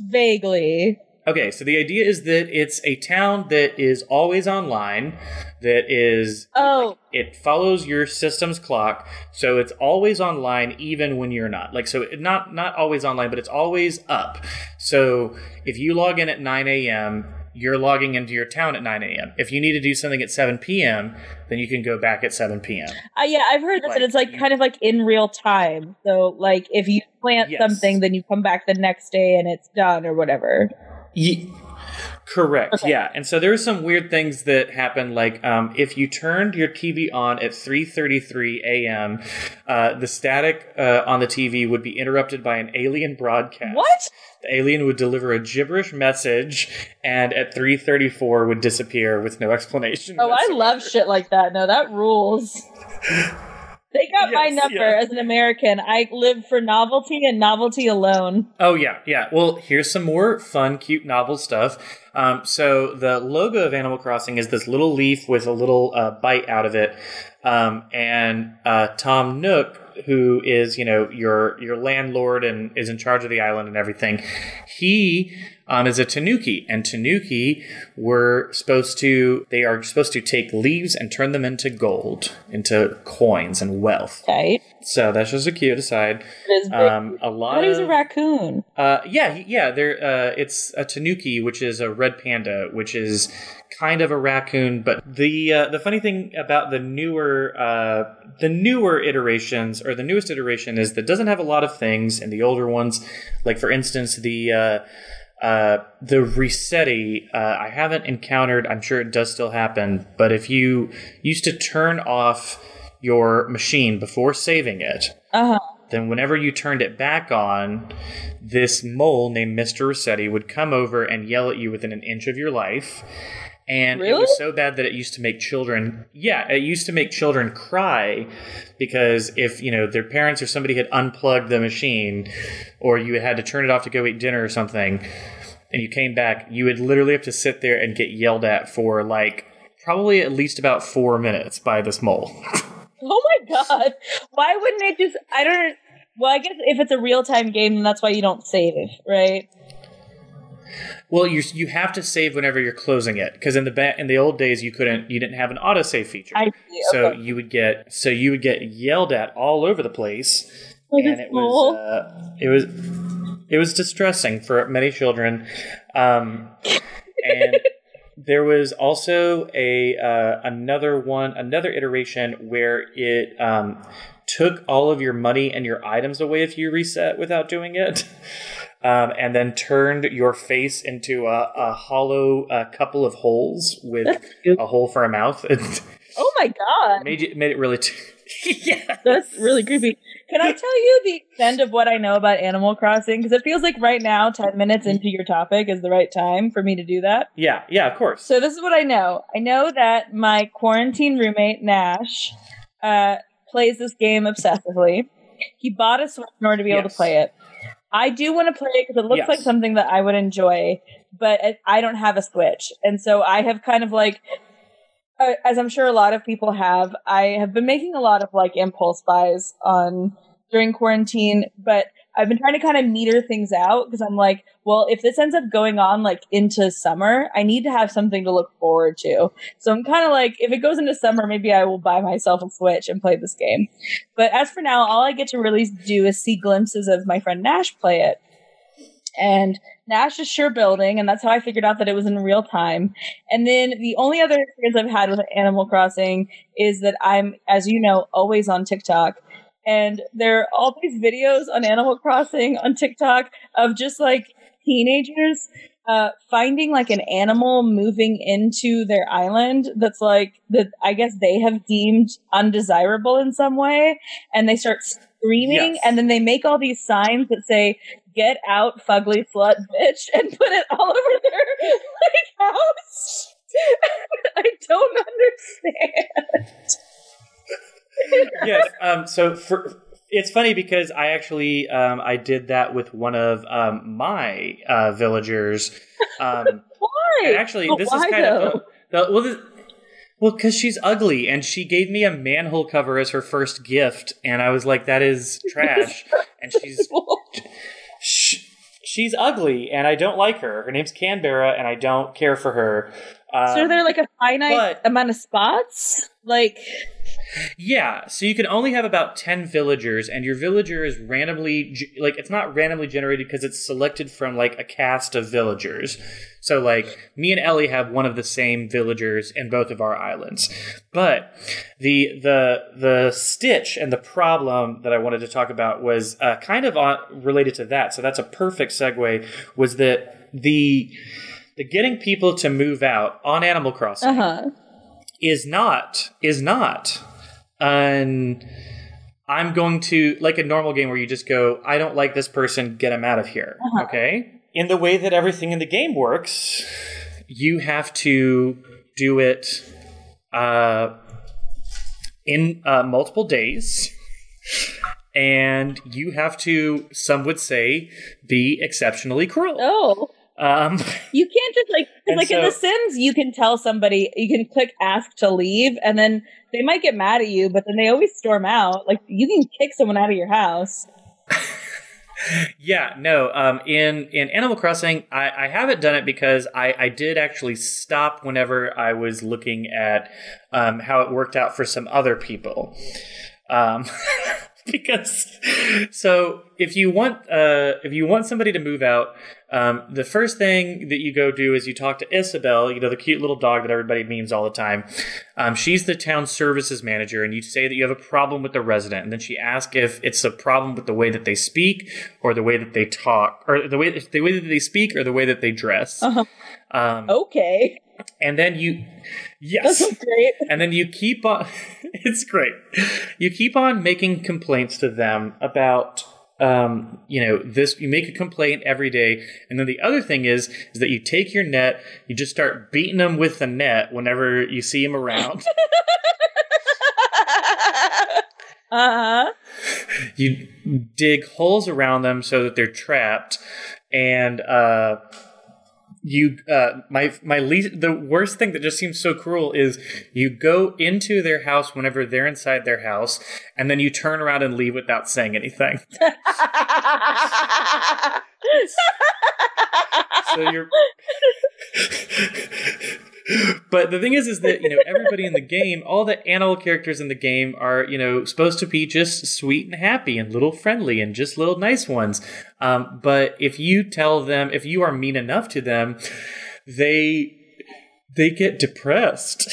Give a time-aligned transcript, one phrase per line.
[0.00, 0.98] Vaguely.
[1.26, 5.18] Okay, so the idea is that it's a town that is always online,
[5.60, 11.48] that is Oh, it follows your system's clock so it's always online even when you're
[11.48, 14.38] not like so not not always online but it's always up
[14.76, 17.24] so if you log in at 9 a.m
[17.58, 20.30] you're logging into your town at 9 a.m if you need to do something at
[20.30, 21.14] 7 p.m
[21.48, 24.14] then you can go back at 7 p.m uh, yeah, I've heard this, Like, it's
[24.14, 25.96] like kind of like in real time.
[26.06, 27.60] So, like, if you plant Yes.
[27.60, 30.70] something, then you come back the next day and it's done or whatever.
[31.14, 31.50] Ye-
[32.26, 32.90] correct Okay.
[32.90, 36.54] yeah and so there were some weird things that happened like um, if you turned
[36.54, 39.22] your tv on at 3.33 a.m
[39.66, 44.10] uh, the static uh, on the tv would be interrupted by an alien broadcast What?
[44.42, 50.16] The alien would deliver a gibberish message, and at 3:34 would disappear with no explanation.
[50.18, 51.52] Oh, I love shit like that.
[51.52, 52.62] No, that rules.
[53.92, 55.00] They got my number yeah.
[55.00, 55.80] as an American.
[55.80, 58.48] I live for novelty and novelty alone.
[58.60, 59.28] Oh yeah, yeah.
[59.32, 61.78] Well, here's some more fun, cute novel stuff.
[62.14, 66.10] Um, so the logo of Animal Crossing is this little leaf with a little uh,
[66.10, 66.94] bite out of it,
[67.42, 72.98] um, and uh, Tom Nook, who is you know your your landlord and is in
[72.98, 74.22] charge of the island and everything,
[74.78, 75.36] he
[75.68, 77.64] um, is a Tanuki, and Tanuki
[77.96, 82.96] were supposed to they are supposed to take leaves and turn them into gold, into
[83.04, 84.22] coins and wealth.
[84.24, 84.60] Okay.
[84.82, 86.24] So that's just a cute aside.
[86.50, 86.72] Is.
[86.72, 88.64] Um, a lot thought he was a raccoon.
[88.76, 89.70] uh, yeah, yeah.
[89.70, 93.30] There, uh, it's a tanuki, which is a red panda, which is
[93.78, 94.82] kind of a raccoon.
[94.82, 100.02] But the uh, the funny thing about the newer uh, the newer iterations or the
[100.02, 103.06] newest iteration is that it doesn't have a lot of things, in the older ones,
[103.44, 104.52] like for instance the.
[104.52, 104.78] Uh,
[105.40, 108.66] uh, the resetti, uh, I haven't encountered.
[108.66, 110.90] I'm sure it does still happen, but if you
[111.22, 112.60] used to turn off
[113.00, 115.58] your machine before saving it, Uh huh.
[115.90, 117.88] then whenever you turned it back on,
[118.42, 119.86] this mole named Mr.
[119.86, 123.04] Resetti would come over and yell at you within an inch of your life.
[123.68, 126.92] And it was so bad that it used to make children, yeah, it used to
[126.92, 128.26] make children cry
[128.78, 132.32] because if, you know, their parents or somebody had unplugged the machine
[132.80, 135.04] or you had to turn it off to go eat dinner or something
[135.70, 138.70] and you came back, you would literally have to sit there and get yelled at
[138.70, 139.44] for like
[139.84, 142.34] probably at least about four minutes by this mole.
[143.00, 143.92] Oh my god!
[144.32, 145.16] Why wouldn't it just?
[145.32, 145.76] I don't.
[146.16, 148.74] Well, I guess if it's a real time game, then that's why you don't save
[148.76, 149.48] it, right?
[151.10, 154.06] Well, you you have to save whenever you're closing it because in the ba- in
[154.06, 156.36] the old days you couldn't you didn't have an autosave feature.
[156.36, 156.82] I see.
[156.90, 157.20] So okay.
[157.20, 160.50] you would get so you would get yelled at all over the place,
[160.90, 161.72] Oh, and it cool.
[161.72, 162.64] was uh, it was
[163.48, 165.46] it was distressing for many children.
[165.94, 166.50] Um,
[167.24, 167.58] and
[168.16, 173.82] there was also a uh, another one another iteration where it um,
[174.26, 178.06] took all of your money and your items away if you reset without doing it.
[178.80, 184.06] Um, and then turned your face into a, a hollow uh, couple of holes with
[184.46, 185.44] a hole for a mouth.
[185.50, 185.82] It
[186.16, 187.78] Oh my god, made it made it really.
[187.78, 187.92] T-
[188.64, 189.96] yeah, that's really creepy.
[190.28, 193.20] Can I tell you the extent of what I know about Animal Crossing?
[193.20, 196.50] Because it feels like right now, ten minutes into your topic, is the right time
[196.50, 197.28] for me to do that.
[197.36, 197.90] yeah, yeah.
[197.90, 198.22] Of course.
[198.22, 199.24] So this is what I know.
[199.34, 202.32] I know that my quarantine roommate Nash
[202.82, 203.16] uh,
[203.48, 205.08] plays this game obsessively.
[205.56, 207.32] He bought a Switch in order to be able to play it.
[207.92, 209.28] I do want to play it because it looks Yes.
[209.28, 210.80] like something that I would enjoy,
[211.18, 214.20] but I- don't have a Switch, and so I have kind of like,
[215.18, 218.22] uh, as I'm sure a lot of people have, I have been making a lot
[218.22, 220.16] of like impulse buys on
[220.50, 221.86] during quarantine, but
[222.18, 225.18] I've been trying to kind of meter things out because I'm like, well, if this
[225.20, 228.98] ends up going on like into summer, I need to have something to look forward
[228.98, 229.30] to.
[229.58, 232.42] So I'm kind of like, if it goes into summer, maybe I will buy myself
[232.42, 233.68] a Switch and play this game.
[234.16, 237.20] But as for now, all I get to really do is see glimpses of my
[237.20, 238.20] friend Nash play it.
[239.16, 239.58] And
[239.88, 242.42] Nash is sure building, and that's how I figured out that it was in real
[242.42, 242.94] time.
[243.30, 247.66] And then the only other experience I've had with Animal Crossing is that I'm, as
[247.66, 249.16] you know, always on TikTok.
[249.68, 254.26] And there are all these videos on Animal Crossing on TikTok of just like
[254.64, 255.48] teenagers
[255.86, 261.38] uh, finding like an animal moving into their island that's like that I guess they
[261.40, 263.98] have deemed undesirable in some way,
[264.34, 265.80] and they start screaming, Yes.
[265.84, 267.78] and then they make all these signs that say
[268.14, 271.46] "Get out, fugly slut, bitch," and put it all over their
[272.04, 273.34] like house.
[274.36, 276.78] I don't understand.
[278.44, 278.68] Yes.
[278.80, 283.44] Um, so for it's funny because I actually um, I did that with one of
[283.48, 285.70] um, my uh, villagers.
[286.20, 287.34] Um, Why?
[287.36, 288.50] actually, But this is kind though?
[288.50, 289.22] of the, well.
[289.22, 289.36] This,
[290.20, 294.14] well, because she's ugly, and she gave me a manhole cover as her first gift,
[294.24, 296.04] and I was like, "That is trash."
[296.42, 296.88] and she's
[298.00, 298.44] sh-
[298.84, 300.64] she's ugly, and I don't like her.
[300.64, 302.92] Her name's Canberra, and I don't care for her.
[303.32, 306.08] Um, so are there like a finite but- amount of spots?
[306.24, 306.58] Like
[307.56, 312.16] Yeah, so you can only have about 10 villagers, and your villager is randomly, like,
[312.16, 315.98] it's not randomly generated because it's selected from, like, a cast of villagers.
[316.40, 319.96] So, like, me and Ellie have one of the same villagers in both of our
[319.96, 320.48] islands.
[320.92, 321.34] But
[321.78, 326.36] the, the, the stitch and the problem that I wanted to talk about was uh,
[326.36, 327.92] kind of on, related to that.
[327.92, 329.26] So that's a perfect segue,
[329.56, 330.90] was that the,
[331.56, 334.50] the getting people to move out on Animal Crossing uh huh.
[335.20, 337.02] is not is not
[337.60, 338.48] an
[339.28, 342.28] I'm going to like a normal game where you just go, I don't like this
[342.28, 343.58] person, get him out of here.
[343.60, 343.84] Uh-huh.
[343.84, 344.40] Okay?
[344.54, 346.64] In the way that everything in the game works,
[347.26, 348.56] you have to
[348.96, 349.46] do it
[350.32, 350.94] uh
[352.26, 353.94] in uh, multiple days
[355.14, 357.90] and you have to, some would say,
[358.26, 359.56] be exceptionally cruel.
[359.58, 360.10] Oh.
[360.38, 360.78] Um,
[361.12, 364.72] You can't just like like in The Sims, you can tell somebody you can click
[364.80, 366.22] ask to leave, and then
[366.52, 368.86] they might get mad at you, but then they always storm out.
[368.86, 370.86] Like you can kick someone out of your house.
[372.58, 373.30] yeah, no.
[373.32, 377.56] Um, in in Animal Crossing, I, I haven't done it because I, I did actually
[377.56, 380.10] stop whenever I was looking at
[380.52, 382.76] um, how it worked out for some other people.
[383.50, 383.86] Um,
[384.72, 385.38] because
[385.90, 389.14] so if you want uh, if you want somebody to move out,
[389.50, 392.90] um, the first thing that you go do is you talk to Isabelle, you know
[392.90, 394.84] the cute little dog that everybody memes all the time.
[395.36, 398.52] Um, she's the town services manager, and you say that you have a problem with
[398.52, 401.34] the resident, and then she asks if it's a problem with the way that they
[401.34, 401.90] speak,
[402.20, 405.04] or the way that they talk, or the way the way that they speak, or
[405.04, 406.02] the way that they dress.
[406.02, 406.24] Uh-huh.
[406.70, 407.80] Um, Okay,
[408.20, 408.84] and then you,
[409.40, 410.34] yes, great.
[410.48, 411.46] and then you keep on.
[411.92, 412.52] it's great.
[413.18, 416.04] You keep on making complaints to them about.
[416.40, 420.24] Um, you know, this you make a complaint every day, and then the other thing
[420.24, 423.92] is is that you take your net, you just start beating them with the net
[423.92, 425.42] whenever you see them around.
[428.70, 429.32] uh huh.
[430.14, 430.46] you
[430.94, 433.38] dig holes around them so that they're trapped,
[433.92, 434.98] and uh,
[436.08, 439.78] you uh, my my least the worst thing that just seems so cruel is
[440.12, 443.20] you go into their house whenever they're inside their house,
[443.56, 445.80] and then you turn around and leave without saying anything.
[450.34, 450.68] so you're
[453.70, 456.56] but the thing is is that you know everybody in the game all the animal
[456.56, 460.32] characters in the game are you know supposed to be just sweet and happy and
[460.32, 462.20] little friendly and just little nice ones.
[462.60, 465.98] Um, but if you tell them if you are mean enough to them
[466.66, 467.36] they
[468.14, 469.48] they get depressed.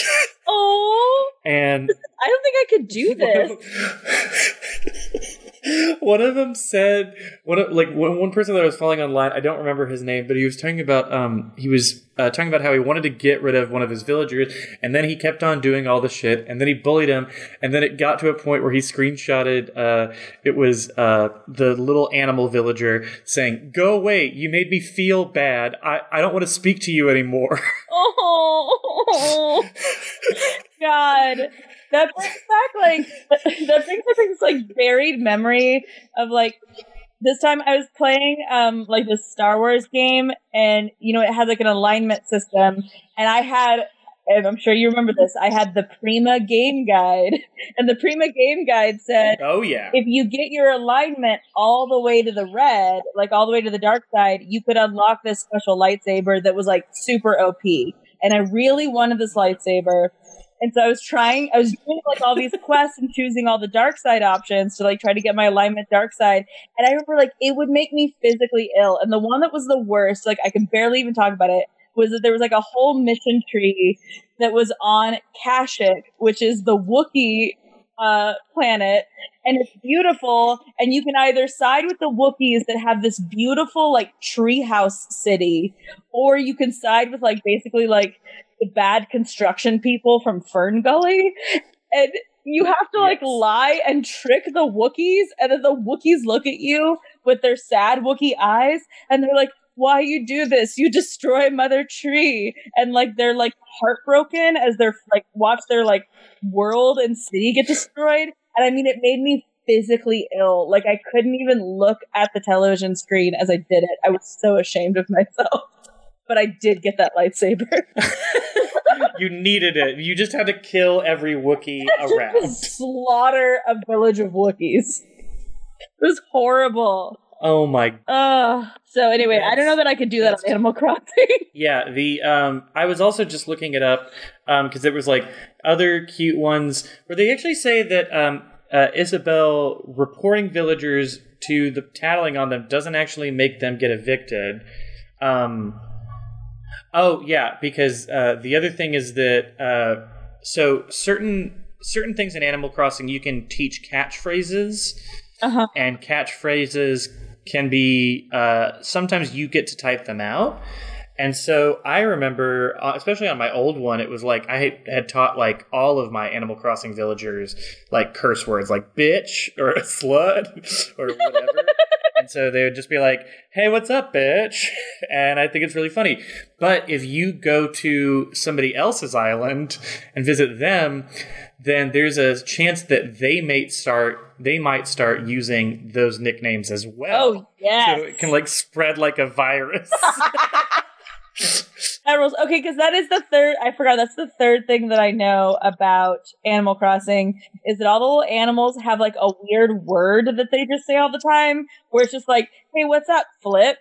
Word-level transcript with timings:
Oh, 0.47 1.31
and 1.45 1.89
I 1.91 2.27
don't 2.27 2.43
think 2.43 2.55
I 2.59 2.65
could 2.69 2.87
do 2.87 3.15
this. 5.13 5.39
one 5.99 6.21
of 6.21 6.35
them 6.35 6.53
said 6.53 7.15
one 7.43 7.59
of, 7.59 7.71
like 7.71 7.89
one, 7.91 8.19
one 8.19 8.31
person 8.31 8.53
that 8.53 8.61
I 8.61 8.65
was 8.65 8.75
following 8.75 9.01
online. 9.01 9.31
I 9.31 9.39
don't 9.39 9.57
remember 9.57 9.87
his 9.87 10.03
name, 10.03 10.27
but 10.27 10.35
he 10.35 10.43
was 10.43 10.57
talking 10.57 10.79
about 10.79 11.11
um 11.11 11.53
he 11.57 11.67
was 11.67 12.03
uh, 12.17 12.29
talking 12.29 12.47
about 12.47 12.61
how 12.61 12.71
he 12.71 12.79
wanted 12.79 13.03
to 13.03 13.09
get 13.09 13.41
rid 13.41 13.55
of 13.55 13.71
one 13.71 13.81
of 13.81 13.89
his 13.89 14.03
villagers, 14.03 14.53
and 14.81 14.95
then 14.95 15.03
he 15.03 15.15
kept 15.15 15.43
on 15.43 15.59
doing 15.59 15.85
all 15.85 15.99
the 15.99 16.07
shit, 16.07 16.45
and 16.47 16.61
then 16.61 16.67
he 16.67 16.73
bullied 16.73 17.09
him, 17.09 17.27
and 17.61 17.73
then 17.73 17.83
it 17.83 17.97
got 17.97 18.19
to 18.19 18.29
a 18.29 18.33
point 18.33 18.63
where 18.63 18.71
he 18.71 18.79
screenshotted. 18.79 19.75
Uh, 19.75 20.13
it 20.43 20.55
was 20.55 20.89
uh 20.91 21.29
the 21.47 21.75
little 21.75 22.09
animal 22.13 22.47
villager 22.47 23.07
saying, 23.25 23.71
"Go 23.75 23.95
away! 23.95 24.31
You 24.31 24.49
made 24.49 24.69
me 24.69 24.79
feel 24.79 25.25
bad. 25.25 25.75
I 25.83 26.01
I 26.11 26.21
don't 26.21 26.33
want 26.33 26.43
to 26.43 26.51
speak 26.51 26.79
to 26.81 26.91
you 26.91 27.09
anymore." 27.09 27.59
Oh, 27.91 29.63
God. 30.81 31.49
That 32.05 32.11
brings 32.15 32.35
back 32.49 32.81
like 32.81 33.67
that 33.67 33.85
brings 33.85 34.03
back 34.05 34.15
this 34.17 34.41
like 34.41 34.75
buried 34.75 35.19
memory 35.19 35.85
of 36.17 36.29
like 36.29 36.55
this 37.21 37.39
time 37.39 37.61
I 37.61 37.77
was 37.77 37.87
playing 37.95 38.45
um 38.51 38.85
like 38.87 39.05
this 39.07 39.29
Star 39.31 39.57
Wars 39.57 39.87
game 39.87 40.31
and 40.53 40.91
you 40.99 41.13
know 41.13 41.21
it 41.21 41.33
had 41.33 41.47
like 41.47 41.61
an 41.61 41.67
alignment 41.67 42.27
system 42.27 42.83
and 43.17 43.29
I 43.29 43.41
had 43.41 43.79
and 44.27 44.47
I'm 44.47 44.57
sure 44.57 44.73
you 44.73 44.89
remember 44.89 45.13
this 45.13 45.33
I 45.39 45.51
had 45.51 45.73
the 45.73 45.87
Prima 45.99 46.39
game 46.39 46.85
guide 46.85 47.33
and 47.77 47.87
the 47.87 47.95
Prima 47.95 48.27
game 48.31 48.65
guide 48.65 49.01
said 49.01 49.37
oh 49.41 49.61
yeah. 49.61 49.91
if 49.93 50.05
you 50.07 50.25
get 50.25 50.51
your 50.51 50.71
alignment 50.71 51.41
all 51.55 51.87
the 51.87 51.99
way 51.99 52.21
to 52.23 52.31
the 52.31 52.47
red, 52.47 53.03
like 53.15 53.31
all 53.31 53.45
the 53.45 53.51
way 53.51 53.61
to 53.61 53.69
the 53.69 53.79
dark 53.79 54.03
side, 54.13 54.41
you 54.47 54.61
could 54.61 54.77
unlock 54.77 55.21
this 55.23 55.39
special 55.39 55.79
lightsaber 55.79 56.41
that 56.43 56.55
was 56.55 56.65
like 56.65 56.85
super 56.93 57.39
OP. 57.39 57.63
And 58.23 58.33
I 58.33 58.37
really 58.51 58.87
wanted 58.87 59.19
this 59.19 59.35
lightsaber. 59.35 60.09
And 60.61 60.73
so 60.73 60.81
I 60.81 60.87
was 60.87 61.01
trying, 61.01 61.49
I 61.53 61.57
was 61.57 61.71
doing 61.71 62.01
like 62.07 62.21
all 62.21 62.35
these 62.35 62.53
quests 62.63 62.97
and 62.97 63.11
choosing 63.11 63.47
all 63.47 63.59
the 63.59 63.67
dark 63.67 63.97
side 63.97 64.23
options 64.23 64.77
to 64.77 64.83
like 64.83 64.99
try 64.99 65.13
to 65.13 65.21
get 65.21 65.35
my 65.35 65.45
alignment 65.45 65.89
dark 65.89 66.13
side. 66.13 66.45
And 66.77 66.87
I 66.87 66.91
remember 66.91 67.15
like 67.17 67.31
it 67.41 67.55
would 67.55 67.69
make 67.69 67.91
me 67.91 68.15
physically 68.21 68.69
ill. 68.79 68.97
And 69.01 69.11
the 69.11 69.19
one 69.19 69.41
that 69.41 69.51
was 69.51 69.67
the 69.67 69.79
worst, 69.79 70.25
like 70.25 70.37
I 70.45 70.49
can 70.49 70.65
barely 70.65 70.99
even 70.99 71.13
talk 71.13 71.33
about 71.33 71.49
it, 71.49 71.65
was 71.95 72.11
that 72.11 72.21
there 72.23 72.31
was 72.31 72.41
like 72.41 72.51
a 72.51 72.61
whole 72.61 72.99
mission 73.01 73.41
tree 73.49 73.99
that 74.39 74.53
was 74.53 74.73
on 74.81 75.17
Kashyyyk, 75.45 76.03
which 76.17 76.41
is 76.41 76.63
the 76.63 76.77
Wookiee 76.77 77.55
uh, 77.97 78.33
planet, 78.53 79.05
and 79.45 79.57
it's 79.61 79.71
beautiful. 79.81 80.59
And 80.79 80.93
you 80.93 81.03
can 81.03 81.13
either 81.17 81.47
side 81.47 81.85
with 81.85 81.99
the 81.99 82.09
Wookiees 82.09 82.65
that 82.67 82.77
have 82.77 83.01
this 83.01 83.19
beautiful 83.19 83.93
like 83.93 84.11
treehouse 84.21 85.11
city, 85.11 85.73
or 86.11 86.37
you 86.37 86.55
can 86.55 86.71
side 86.71 87.11
with 87.11 87.21
like 87.21 87.41
basically 87.45 87.87
like 87.87 88.19
bad 88.73 89.09
construction 89.09 89.79
people 89.79 90.19
from 90.21 90.41
Fern 90.41 90.81
Gully, 90.81 91.33
and 91.91 92.11
you 92.45 92.65
have 92.65 92.91
to 92.93 93.01
like 93.01 93.19
Yes. 93.21 93.27
lie 93.29 93.81
and 93.87 94.05
trick 94.05 94.43
the 94.45 94.65
Wookiees, 94.67 95.27
and 95.39 95.51
then 95.51 95.61
the 95.61 95.75
Wookiees 95.75 96.25
look 96.25 96.45
at 96.45 96.59
you 96.59 96.97
with 97.25 97.41
their 97.41 97.55
sad 97.55 97.99
Wookiee 97.99 98.35
eyes, 98.39 98.81
and 99.09 99.23
they're 99.23 99.35
like. 99.35 99.49
Why 99.77 99.99
you 99.99 100.25
do 100.25 100.45
this? 100.45 100.77
You 100.77 100.89
destroy 100.89 101.49
Mother 101.49 101.85
Tree, 101.89 102.55
and 102.77 102.93
like 102.93 103.17
they're 103.17 103.35
like 103.35 103.51
heartbroken 103.81 104.55
as 104.55 104.77
they're 104.77 104.95
like 105.11 105.25
watch 105.33 105.59
their 105.67 105.83
like 105.83 106.05
world 106.41 106.97
and 106.97 107.17
city 107.17 107.51
get 107.51 107.67
destroyed. 107.67 108.29
And 108.55 108.65
I 108.65 108.69
mean, 108.71 108.87
it 108.87 108.99
made 109.01 109.19
me 109.19 109.45
physically 109.67 110.29
ill. 110.39 110.71
Like 110.71 110.85
I 110.85 110.97
couldn't 111.11 111.35
even 111.35 111.61
look 111.61 111.97
at 112.15 112.31
the 112.33 112.39
television 112.39 112.95
screen 112.95 113.35
as 113.35 113.49
I 113.49 113.57
did 113.57 113.83
it. 113.83 113.99
I 114.05 114.11
was 114.11 114.37
so 114.39 114.55
ashamed 114.57 114.95
of 114.95 115.09
myself. 115.09 115.63
But 116.27 116.37
I 116.37 116.45
did 116.45 116.81
get 116.81 116.97
that 116.97 117.13
lightsaber. 117.15 117.67
you 119.19 119.29
needed 119.29 119.77
it. 119.77 119.97
You 119.97 120.15
just 120.15 120.31
had 120.31 120.47
to 120.47 120.53
kill 120.53 121.01
every 121.05 121.33
Wookiee 121.35 121.85
around. 121.99 122.49
Slaughter 122.51 123.59
a 123.67 123.75
village 123.87 124.19
of 124.19 124.31
Wookiees. 124.31 125.01
It 125.79 125.89
was 126.01 126.21
horrible. 126.31 127.19
Oh 127.41 127.67
my 127.67 127.93
Uh, 128.07 128.69
so 128.85 129.11
anyway, 129.11 129.39
I 129.43 129.55
don't 129.55 129.65
know 129.65 129.75
that 129.75 129.87
I 129.87 129.95
could 129.95 130.09
do 130.09 130.21
that 130.21 130.33
on 130.35 130.39
Animal 130.47 130.73
Crossing. 130.73 131.05
Yeah, 131.53 131.89
the 131.89 132.21
um 132.21 132.63
I 132.75 132.85
was 132.85 132.99
also 132.99 133.23
just 133.23 133.47
looking 133.47 133.75
it 133.75 133.83
up 133.83 134.09
um 134.47 134.67
because 134.67 134.81
there 134.81 134.91
was 134.91 135.07
like 135.07 135.25
other 135.63 136.05
cute 136.05 136.37
ones 136.37 136.89
where 137.05 137.15
they 137.15 137.31
actually 137.31 137.55
say 137.55 137.81
that 137.81 138.13
um 138.13 138.43
uh, 138.73 138.87
Isabelle 138.93 139.81
reporting 139.87 140.49
villagers 140.49 141.19
to 141.41 141.71
the 141.71 141.81
tattling 141.81 142.35
on 142.35 142.49
them 142.49 142.67
doesn't 142.67 142.95
actually 142.95 143.31
make 143.31 143.59
them 143.59 143.77
get 143.77 143.89
evicted. 143.91 144.61
Um 145.21 145.79
Oh 146.93 147.21
yeah, 147.25 147.57
because 147.61 148.07
uh 148.09 148.35
the 148.41 148.55
other 148.55 148.69
thing 148.69 148.93
is 148.93 149.13
that 149.15 149.53
uh 149.59 150.07
so 150.43 150.85
certain 150.89 151.65
certain 151.81 152.13
things 152.15 152.35
in 152.35 152.43
Animal 152.43 152.69
Crossing 152.69 153.07
you 153.07 153.19
can 153.19 153.47
teach 153.47 153.87
catchphrases. 153.91 154.93
Uh-huh. 155.41 155.67
and 155.75 155.99
catchphrases 155.99 157.09
can 157.45 157.69
be 157.69 158.29
uh, 158.31 158.81
sometimes 158.81 159.35
you 159.35 159.49
get 159.49 159.67
to 159.67 159.75
type 159.75 160.05
them 160.05 160.21
out. 160.21 160.61
And 161.17 161.35
so 161.35 161.79
i 161.85 161.99
remember 162.01 162.75
uh, 162.81 162.93
especially 162.95 163.27
on 163.29 163.37
my 163.37 163.49
old 163.51 163.77
one 163.77 164.01
it 164.01 164.09
was 164.09 164.21
like 164.23 164.49
i 164.49 164.77
had 164.85 165.07
taught 165.07 165.37
like 165.37 165.65
all 165.71 165.97
of 165.99 166.11
my 166.11 166.27
animal 166.27 166.57
crossing 166.57 166.93
villagers 166.93 167.55
like 167.89 168.13
curse 168.13 168.45
words 168.45 168.69
like 168.69 168.95
bitch 168.95 169.49
or 169.57 169.75
slut 169.79 170.45
or 170.97 171.07
whatever 171.07 171.47
and 172.15 172.29
so 172.29 172.49
they 172.49 172.63
would 172.63 172.75
just 172.75 172.89
be 172.89 172.97
like, 172.97 173.25
hey, 173.51 173.67
what's 173.67 173.89
up, 173.89 174.13
bitch? 174.13 174.65
And 175.11 175.39
I 175.39 175.47
think 175.47 175.63
it's 175.63 175.75
really 175.75 175.89
funny. 175.89 176.23
But 176.59 176.89
if 176.89 177.03
you 177.05 177.31
go 177.31 177.67
to 177.67 178.33
somebody 178.33 178.75
else's 178.75 179.13
island 179.13 179.77
and 180.15 180.25
visit 180.25 180.59
them, 180.59 181.07
then 181.59 181.91
there's 181.91 182.17
a 182.17 182.41
chance 182.43 182.81
that 182.83 183.19
they 183.19 183.41
might 183.41 183.71
start 183.71 184.33
they 184.39 184.59
might 184.59 184.87
start 184.87 185.25
using 185.27 185.91
those 185.93 186.19
nicknames 186.19 186.71
as 186.71 186.85
well. 186.87 187.23
Oh 187.23 187.47
yes. 187.59 187.97
So 187.97 188.03
it 188.03 188.17
can 188.17 188.31
like 188.31 188.47
spread 188.47 188.97
like 188.97 189.19
a 189.19 189.27
virus. 189.27 189.91
That 192.05 192.15
rules. 192.15 192.33
Okay, 192.43 192.61
because 192.61 192.77
that 192.77 192.93
is 192.93 193.09
the 193.09 193.23
third. 193.31 193.55
I 193.61 193.71
forgot. 193.71 193.95
That's 193.95 194.15
the 194.15 194.29
third 194.37 194.67
thing 194.67 194.89
that 194.89 194.99
I 194.99 195.11
know 195.11 195.57
about 195.61 196.19
Animal 196.45 196.75
Crossing 196.75 197.41
is 197.65 197.79
that 197.79 197.87
all 197.87 197.99
the 197.99 198.05
little 198.05 198.23
animals 198.23 198.77
have 198.83 198.99
like 198.99 199.15
a 199.19 199.31
weird 199.41 199.85
word 199.85 200.27
that 200.27 200.47
they 200.51 200.65
just 200.65 200.85
say 200.85 200.97
all 200.97 201.11
the 201.11 201.19
time, 201.19 201.65
where 201.89 202.03
it's 202.03 202.11
just 202.11 202.27
like, 202.27 202.49
"Hey, 202.75 202.85
what's 202.85 203.09
up, 203.09 203.25
Flip?" 203.41 203.77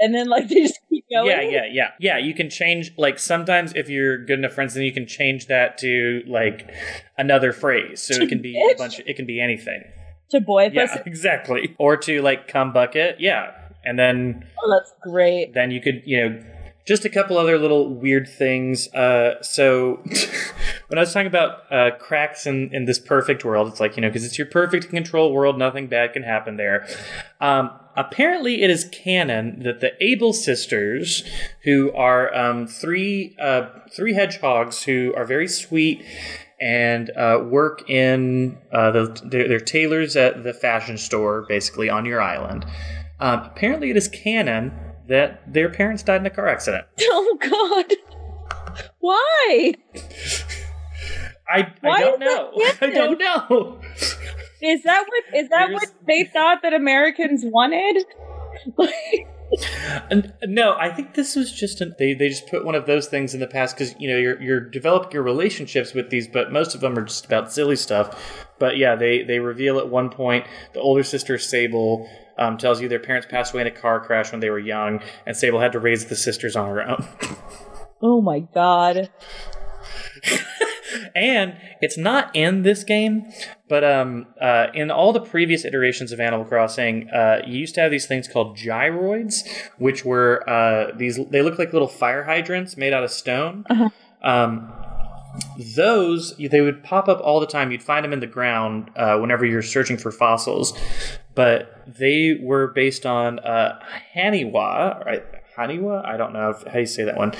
And 0.00 0.12
then 0.12 0.26
like 0.28 0.48
they 0.48 0.62
just 0.62 0.80
keep 0.88 1.04
going. 1.12 1.28
yeah, 1.28 1.40
yeah, 1.42 1.64
yeah. 1.70 1.88
Yeah, 2.00 2.18
you 2.18 2.34
can 2.34 2.50
change 2.50 2.90
like 2.98 3.20
sometimes 3.20 3.72
if 3.76 3.88
you're 3.88 4.24
good 4.24 4.38
enough 4.40 4.52
friends 4.54 4.74
then 4.74 4.82
you 4.82 4.92
can 4.92 5.06
change 5.06 5.46
that 5.46 5.78
to 5.78 6.22
like 6.26 6.68
another 7.16 7.52
phrase. 7.52 8.02
So 8.02 8.14
it 8.14 8.28
can 8.28 8.42
be 8.42 8.56
a 8.58 8.76
bunch 8.76 8.98
it 9.06 9.14
can 9.14 9.26
be 9.26 9.40
anything. 9.40 9.84
To 10.30 10.40
boy 10.40 10.70
Yeah, 10.72 10.86
pussy. 10.86 11.02
exactly. 11.06 11.76
Or 11.78 11.96
to 11.98 12.22
like 12.22 12.48
cum 12.48 12.72
bucket. 12.72 13.20
Yeah. 13.20 13.52
And 13.84 13.96
then 13.98 14.46
Oh, 14.64 14.70
that's 14.76 14.92
great. 15.02 15.54
then 15.54 15.70
you 15.70 15.80
could, 15.80 16.02
you 16.04 16.16
know, 16.28 16.44
just 16.84 17.04
a 17.04 17.08
couple 17.08 17.38
other 17.38 17.58
little 17.58 17.88
weird 17.88 18.28
things. 18.28 18.92
Uh, 18.92 19.40
so 19.42 20.02
when 20.88 20.98
I 20.98 21.02
was 21.02 21.12
talking 21.12 21.28
about 21.28 21.72
uh, 21.72 21.90
cracks 21.98 22.46
in, 22.46 22.74
in 22.74 22.86
this 22.86 22.98
perfect 22.98 23.44
world, 23.44 23.68
it's 23.68 23.80
like, 23.80 23.96
you 23.96 24.00
know, 24.00 24.08
because 24.08 24.24
it's 24.24 24.38
your 24.38 24.48
perfect 24.48 24.90
control 24.90 25.32
world, 25.32 25.58
nothing 25.58 25.86
bad 25.86 26.12
can 26.12 26.24
happen 26.24 26.56
there. 26.56 26.86
Um, 27.40 27.70
apparently, 27.96 28.62
it 28.62 28.70
is 28.70 28.88
canon 28.90 29.62
that 29.62 29.80
the 29.80 29.92
Able 30.02 30.32
sisters, 30.32 31.24
who 31.64 31.92
are 31.92 32.34
um, 32.34 32.66
three 32.66 33.36
uh, 33.40 33.68
three 33.94 34.14
hedgehogs 34.14 34.82
who 34.82 35.14
are 35.16 35.24
very 35.24 35.48
sweet 35.48 36.04
and 36.60 37.10
uh, 37.10 37.42
work 37.44 37.88
in 37.90 38.58
uh, 38.72 38.90
the 38.90 39.20
they're, 39.24 39.48
they're 39.48 39.60
tailors 39.60 40.16
at 40.16 40.42
the 40.42 40.52
fashion 40.52 40.98
store, 40.98 41.44
basically 41.48 41.88
on 41.88 42.04
your 42.04 42.20
island. 42.20 42.64
Um, 43.20 43.40
apparently, 43.40 43.90
it 43.90 43.96
is 43.96 44.08
canon 44.08 44.72
that 45.08 45.52
their 45.52 45.68
parents 45.68 46.02
died 46.02 46.20
in 46.20 46.26
a 46.26 46.30
car 46.30 46.48
accident. 46.48 46.84
Oh 47.04 47.38
God. 47.40 47.92
Why? 49.00 49.74
I, 51.48 51.72
I 51.82 52.00
don't 52.00 52.20
know. 52.20 52.52
I 52.80 52.86
don't 52.90 53.18
know. 53.18 53.80
Is 54.62 54.82
that 54.84 55.04
what 55.08 55.24
is 55.34 55.48
that 55.48 55.66
There's- 55.68 55.72
what 55.72 55.92
they 56.06 56.24
thought 56.24 56.62
that 56.62 56.72
Americans 56.72 57.42
wanted? 57.44 58.04
And- 60.10 60.32
no, 60.44 60.74
I 60.78 60.88
think 60.90 61.12
this 61.12 61.36
was 61.36 61.52
just 61.52 61.82
an, 61.82 61.94
they 61.98 62.14
they 62.14 62.30
just 62.30 62.48
put 62.48 62.64
one 62.64 62.74
of 62.74 62.86
those 62.86 63.06
things 63.08 63.34
in 63.34 63.40
the 63.40 63.46
past 63.46 63.76
because 63.76 63.94
you 63.98 64.08
know 64.08 64.16
you're 64.16 64.40
you're 64.40 64.60
developing 64.60 65.12
your 65.12 65.22
relationships 65.22 65.92
with 65.92 66.08
these, 66.08 66.26
but 66.26 66.50
most 66.50 66.74
of 66.74 66.80
them 66.80 66.98
are 66.98 67.02
just 67.04 67.26
about 67.26 67.52
silly 67.52 67.76
stuff. 67.76 68.46
But 68.58 68.78
yeah, 68.78 68.94
they 68.96 69.22
they 69.22 69.40
reveal 69.40 69.78
at 69.78 69.90
one 69.90 70.08
point 70.08 70.46
the 70.72 70.80
older 70.80 71.02
sister 71.02 71.36
Sable 71.36 72.08
um, 72.38 72.58
tells 72.58 72.80
you 72.80 72.88
their 72.88 72.98
parents 72.98 73.26
passed 73.28 73.52
away 73.52 73.62
in 73.62 73.66
a 73.66 73.72
car 73.72 74.00
crash 74.00 74.32
when 74.32 74.40
they 74.40 74.50
were 74.50 74.58
young, 74.58 75.00
and 75.26 75.36
Sable 75.36 75.60
had 75.60 75.72
to 75.72 75.80
raise 75.80 76.06
the 76.06 76.16
sisters 76.16 76.56
on 76.56 76.68
her 76.68 76.82
own. 76.82 77.06
oh 78.02 78.20
my 78.20 78.40
God. 78.40 79.10
and 81.14 81.56
it's 81.80 81.96
not 81.96 82.34
in 82.34 82.62
this 82.62 82.84
game, 82.84 83.30
but 83.68 83.84
um, 83.84 84.26
uh, 84.40 84.66
in 84.74 84.90
all 84.90 85.12
the 85.12 85.20
previous 85.20 85.64
iterations 85.64 86.12
of 86.12 86.20
Animal 86.20 86.44
Crossing, 86.44 87.08
uh, 87.10 87.42
you 87.46 87.58
used 87.58 87.74
to 87.76 87.80
have 87.80 87.90
these 87.90 88.06
things 88.06 88.28
called 88.28 88.56
gyroids, 88.56 89.38
which 89.78 90.04
were 90.04 90.48
uh, 90.48 90.92
these. 90.96 91.18
They 91.30 91.42
look 91.42 91.58
like 91.58 91.72
little 91.72 91.88
fire 91.88 92.24
hydrants 92.24 92.76
made 92.76 92.92
out 92.92 93.04
of 93.04 93.10
stone. 93.10 93.64
Um, 94.22 94.72
those 95.76 96.36
they 96.36 96.60
would 96.60 96.82
pop 96.82 97.08
up 97.08 97.20
all 97.22 97.40
the 97.40 97.46
time. 97.46 97.70
You'd 97.70 97.82
find 97.82 98.04
them 98.04 98.12
in 98.12 98.20
the 98.20 98.26
ground 98.26 98.90
uh, 98.96 99.18
whenever 99.18 99.44
you're 99.44 99.62
searching 99.62 99.96
for 99.96 100.10
fossils, 100.10 100.76
but 101.34 101.82
they 101.86 102.38
were 102.40 102.68
based 102.68 103.06
on 103.06 103.38
uh, 103.40 103.80
Haniwa, 104.14 105.04
right? 105.04 105.24
Haniwa? 105.56 106.04
I 106.04 106.16
don't 106.16 106.32
know 106.32 106.54
how 106.72 106.78
you 106.78 106.86
say 106.86 107.04
that 107.04 107.16
one. 107.16 107.32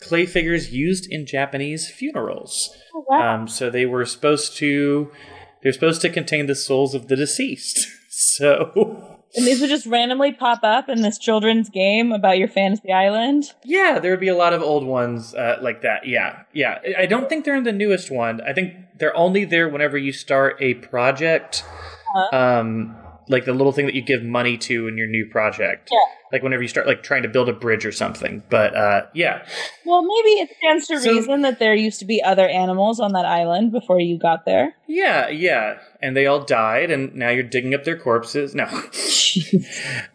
Clay 0.00 0.26
figures 0.26 0.72
used 0.72 1.10
in 1.10 1.26
Japanese 1.26 1.88
funerals. 1.88 2.74
Oh, 2.94 3.04
wow. 3.08 3.34
Um, 3.34 3.48
so 3.48 3.70
they 3.70 3.86
were 3.86 4.04
supposed 4.04 4.56
to 4.58 5.10
they're 5.62 5.72
supposed 5.72 6.00
to 6.02 6.10
contain 6.10 6.46
the 6.46 6.54
souls 6.54 6.94
of 6.94 7.08
the 7.08 7.16
deceased. 7.16 7.86
So 8.12 9.09
and 9.36 9.46
these 9.46 9.60
would 9.60 9.70
just 9.70 9.86
randomly 9.86 10.32
pop 10.32 10.60
up 10.62 10.88
in 10.88 11.02
this 11.02 11.18
children's 11.18 11.68
game 11.70 12.12
about 12.12 12.38
your 12.38 12.48
fantasy 12.48 12.92
island. 12.92 13.52
yeah, 13.64 13.98
there 13.98 14.10
would 14.10 14.20
be 14.20 14.28
a 14.28 14.36
lot 14.36 14.52
of 14.52 14.62
old 14.62 14.84
ones 14.84 15.34
uh, 15.34 15.58
like 15.60 15.82
that. 15.82 16.06
Yeah, 16.06 16.42
yeah. 16.52 16.78
I- 16.98 17.06
don't 17.06 17.28
think 17.28 17.44
they're 17.44 17.56
in 17.56 17.64
the 17.64 17.72
newest 17.72 18.10
one. 18.10 18.40
I 18.40 18.52
think 18.52 18.74
they're 18.98 19.16
only 19.16 19.44
there 19.44 19.68
whenever 19.68 19.98
you 19.98 20.12
start 20.12 20.56
a 20.60 20.74
project. 20.74 21.64
Uh-huh. 22.14 22.36
Um, 22.36 22.96
like 23.28 23.44
the 23.44 23.52
little 23.52 23.72
thing 23.72 23.86
that 23.86 23.94
you 23.94 24.02
give 24.02 24.24
money 24.24 24.56
to 24.58 24.88
in 24.88 24.96
your 24.98 25.06
new 25.06 25.26
project. 25.26 25.88
Yeah. 25.92 25.98
Like 26.32 26.42
whenever 26.42 26.62
you 26.62 26.68
start 26.68 26.86
like 26.86 27.02
trying 27.02 27.22
to 27.24 27.28
build 27.28 27.48
a 27.48 27.52
bridge 27.52 27.84
or 27.84 27.92
something. 27.92 28.42
But 28.50 28.74
uh, 28.76 29.06
yeah, 29.14 29.44
Well, 29.84 30.02
maybe 30.02 30.40
it 30.40 30.50
stands 30.58 30.86
to 30.88 31.00
So- 31.00 31.10
reason 31.12 31.42
that 31.42 31.58
there 31.58 31.74
used 31.74 31.98
to 32.00 32.04
be 32.04 32.22
other 32.22 32.48
animals 32.48 33.00
on 33.00 33.12
that 33.14 33.24
island 33.24 33.72
before 33.72 33.98
you 34.00 34.18
got 34.18 34.44
there. 34.44 34.74
yeah, 34.86 35.28
yeah. 35.28 35.78
And 36.02 36.16
they 36.16 36.24
all 36.26 36.40
died, 36.42 36.90
and 36.90 37.14
now 37.14 37.28
you're 37.28 37.42
digging 37.42 37.74
up 37.74 37.84
their 37.84 37.98
corpses. 37.98 38.54
No. 38.54 38.64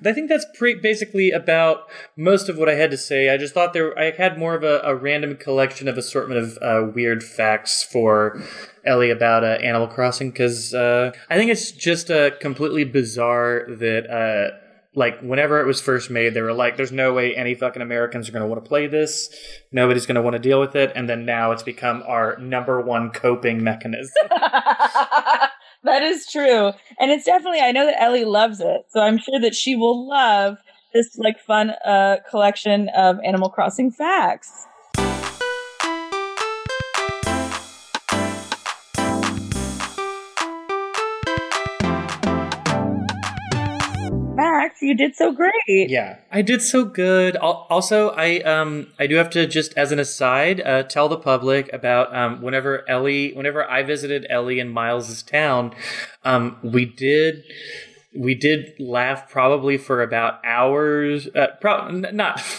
I 0.03 0.13
think 0.13 0.29
that's 0.29 0.45
pre- 0.57 0.75
basically 0.79 1.29
about 1.31 1.87
most 2.17 2.49
of 2.49 2.57
what 2.57 2.67
I 2.69 2.73
had 2.75 2.89
to 2.91 2.97
say. 2.97 3.29
I 3.29 3.37
just 3.37 3.53
thought 3.53 3.73
there 3.73 3.97
I 3.97 4.11
had 4.11 4.37
more 4.39 4.55
of 4.55 4.63
a, 4.63 4.79
a 4.83 4.95
random 4.95 5.35
collection 5.37 5.87
of 5.87 5.97
assortment 5.97 6.39
of 6.41 6.57
uh, 6.61 6.91
weird 6.91 7.23
facts 7.23 7.83
for 7.83 8.41
Ellie 8.83 9.11
about 9.11 9.43
uh, 9.43 9.57
Animal 9.61 9.87
Crossing 9.87 10.31
because 10.31 10.73
uh, 10.73 11.11
I 11.29 11.37
think 11.37 11.51
it's 11.51 11.71
just 11.71 12.09
uh, 12.09 12.31
completely 12.39 12.83
bizarre 12.83 13.65
that. 13.69 14.61
Like 14.95 15.19
whenever 15.21 15.59
it 15.59 15.67
was 15.67 15.81
first 15.81 16.09
made, 16.09 16.33
they 16.33 16.41
were 16.41 16.53
like, 16.53 16.77
"There's 16.77 16.91
no 16.91 17.13
way 17.13 17.35
any 17.35 17.53
fucking 17.53 17.81
Americans 17.81 18.29
are 18.29 18.31
going 18.31 18.41
to 18.41 18.47
want 18.47 18.63
to 18.63 18.67
play 18.67 18.87
this. 18.87 19.29
Nobody's 19.71 20.05
going 20.05 20.15
to 20.15 20.21
want 20.21 20.35
to 20.35 20.39
deal 20.39 20.59
with 20.59 20.75
it." 20.75 20.91
And 20.95 21.09
then 21.09 21.25
now 21.25 21.51
it's 21.51 21.63
become 21.63 22.03
our 22.07 22.37
number 22.37 22.79
one 22.81 23.11
coping 23.11 23.63
mechanism. 23.63 24.13
that 24.29 26.01
is 26.01 26.25
true. 26.31 26.71
And 26.99 27.11
it's 27.11 27.25
definitely 27.25 27.59
I 27.59 27.71
know 27.71 27.85
that 27.85 28.01
Ellie 28.01 28.25
loves 28.25 28.59
it. 28.61 28.85
So 28.89 29.01
I'm 29.01 29.17
sure 29.17 29.39
that 29.39 29.55
she 29.55 29.75
will 29.75 30.07
love 30.07 30.57
this 30.93 31.17
like 31.17 31.39
fun 31.39 31.71
uh 31.85 32.17
collection 32.29 32.89
of 32.95 33.17
Animal 33.23 33.49
Crossing 33.49 33.91
facts. 33.91 34.65
Max, 44.65 44.81
you 44.81 44.95
did 44.95 45.15
so 45.15 45.31
great. 45.31 45.51
Yeah, 45.67 46.17
I 46.31 46.41
did 46.41 46.61
so 46.61 46.85
good. 46.85 47.35
Also, 47.35 48.09
I 48.09 48.39
um 48.41 48.87
I 48.97 49.05
do 49.05 49.15
have 49.15 49.29
to 49.31 49.45
just 49.45 49.77
as 49.77 49.91
an 49.91 49.99
aside 49.99 50.59
uh, 50.61 50.83
tell 50.83 51.07
the 51.07 51.17
public 51.17 51.71
about 51.71 52.15
um 52.15 52.41
whenever 52.41 52.87
Ellie, 52.89 53.31
whenever 53.33 53.69
I 53.69 53.83
visited 53.83 54.25
Ellie 54.29 54.59
in 54.59 54.69
Miles's 54.69 55.21
town, 55.21 55.75
um 56.23 56.57
we 56.63 56.85
did 56.85 57.43
we 58.17 58.33
did 58.33 58.73
laugh 58.79 59.29
probably 59.29 59.77
for 59.77 60.01
about 60.01 60.39
hours. 60.43 61.27
Uh, 61.35 61.47
pro- 61.61 61.89
not. 61.89 62.41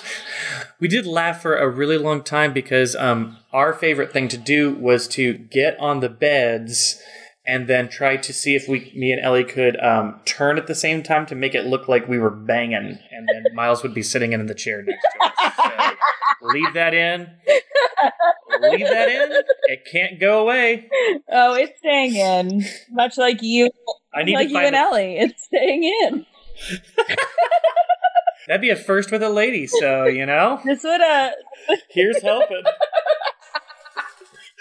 We 0.78 0.88
did 0.88 1.06
laugh 1.06 1.40
for 1.40 1.56
a 1.56 1.68
really 1.68 1.96
long 1.96 2.22
time 2.22 2.52
because 2.52 2.94
um, 2.96 3.38
our 3.50 3.72
favorite 3.72 4.12
thing 4.12 4.28
to 4.28 4.36
do 4.36 4.74
was 4.74 5.08
to 5.08 5.32
get 5.32 5.78
on 5.80 6.00
the 6.00 6.10
beds 6.10 7.02
and 7.46 7.68
then 7.68 7.88
try 7.88 8.16
to 8.16 8.32
see 8.32 8.54
if 8.54 8.68
we, 8.68 8.92
me 8.94 9.12
and 9.12 9.24
Ellie, 9.24 9.44
could 9.44 9.78
um, 9.82 10.20
turn 10.24 10.58
at 10.58 10.66
the 10.66 10.74
same 10.74 11.02
time 11.02 11.26
to 11.26 11.34
make 11.34 11.54
it 11.54 11.64
look 11.66 11.88
like 11.88 12.08
we 12.08 12.18
were 12.18 12.30
banging, 12.30 12.98
and 13.10 13.28
then 13.28 13.44
Miles 13.54 13.82
would 13.82 13.94
be 13.94 14.02
sitting 14.02 14.32
in 14.32 14.46
the 14.46 14.54
chair 14.54 14.82
next 14.82 15.06
to 15.12 15.24
us. 15.24 15.94
So 16.40 16.46
leave 16.48 16.74
that 16.74 16.92
in. 16.94 17.30
Leave 18.60 18.86
that 18.88 19.08
in. 19.08 19.32
It 19.68 19.86
can't 19.90 20.18
go 20.18 20.40
away. 20.42 20.88
Oh, 21.30 21.54
it's 21.54 21.78
staying 21.78 22.16
in. 22.16 22.64
Much 22.90 23.16
like 23.18 23.42
you 23.42 23.70
I 24.14 24.22
need 24.22 24.34
like 24.34 24.48
you 24.48 24.58
and 24.58 24.74
a- 24.74 24.78
Ellie. 24.78 25.16
It's 25.18 25.44
staying 25.44 25.84
in. 25.84 26.26
that'd 28.46 28.60
be 28.60 28.70
a 28.70 28.76
first 28.76 29.12
with 29.12 29.22
a 29.22 29.28
lady, 29.28 29.66
so 29.66 30.04
you 30.06 30.24
know. 30.26 30.60
This 30.64 30.82
would 30.82 31.00
uh 31.00 31.30
Here's 31.90 32.22
helping. 32.22 32.62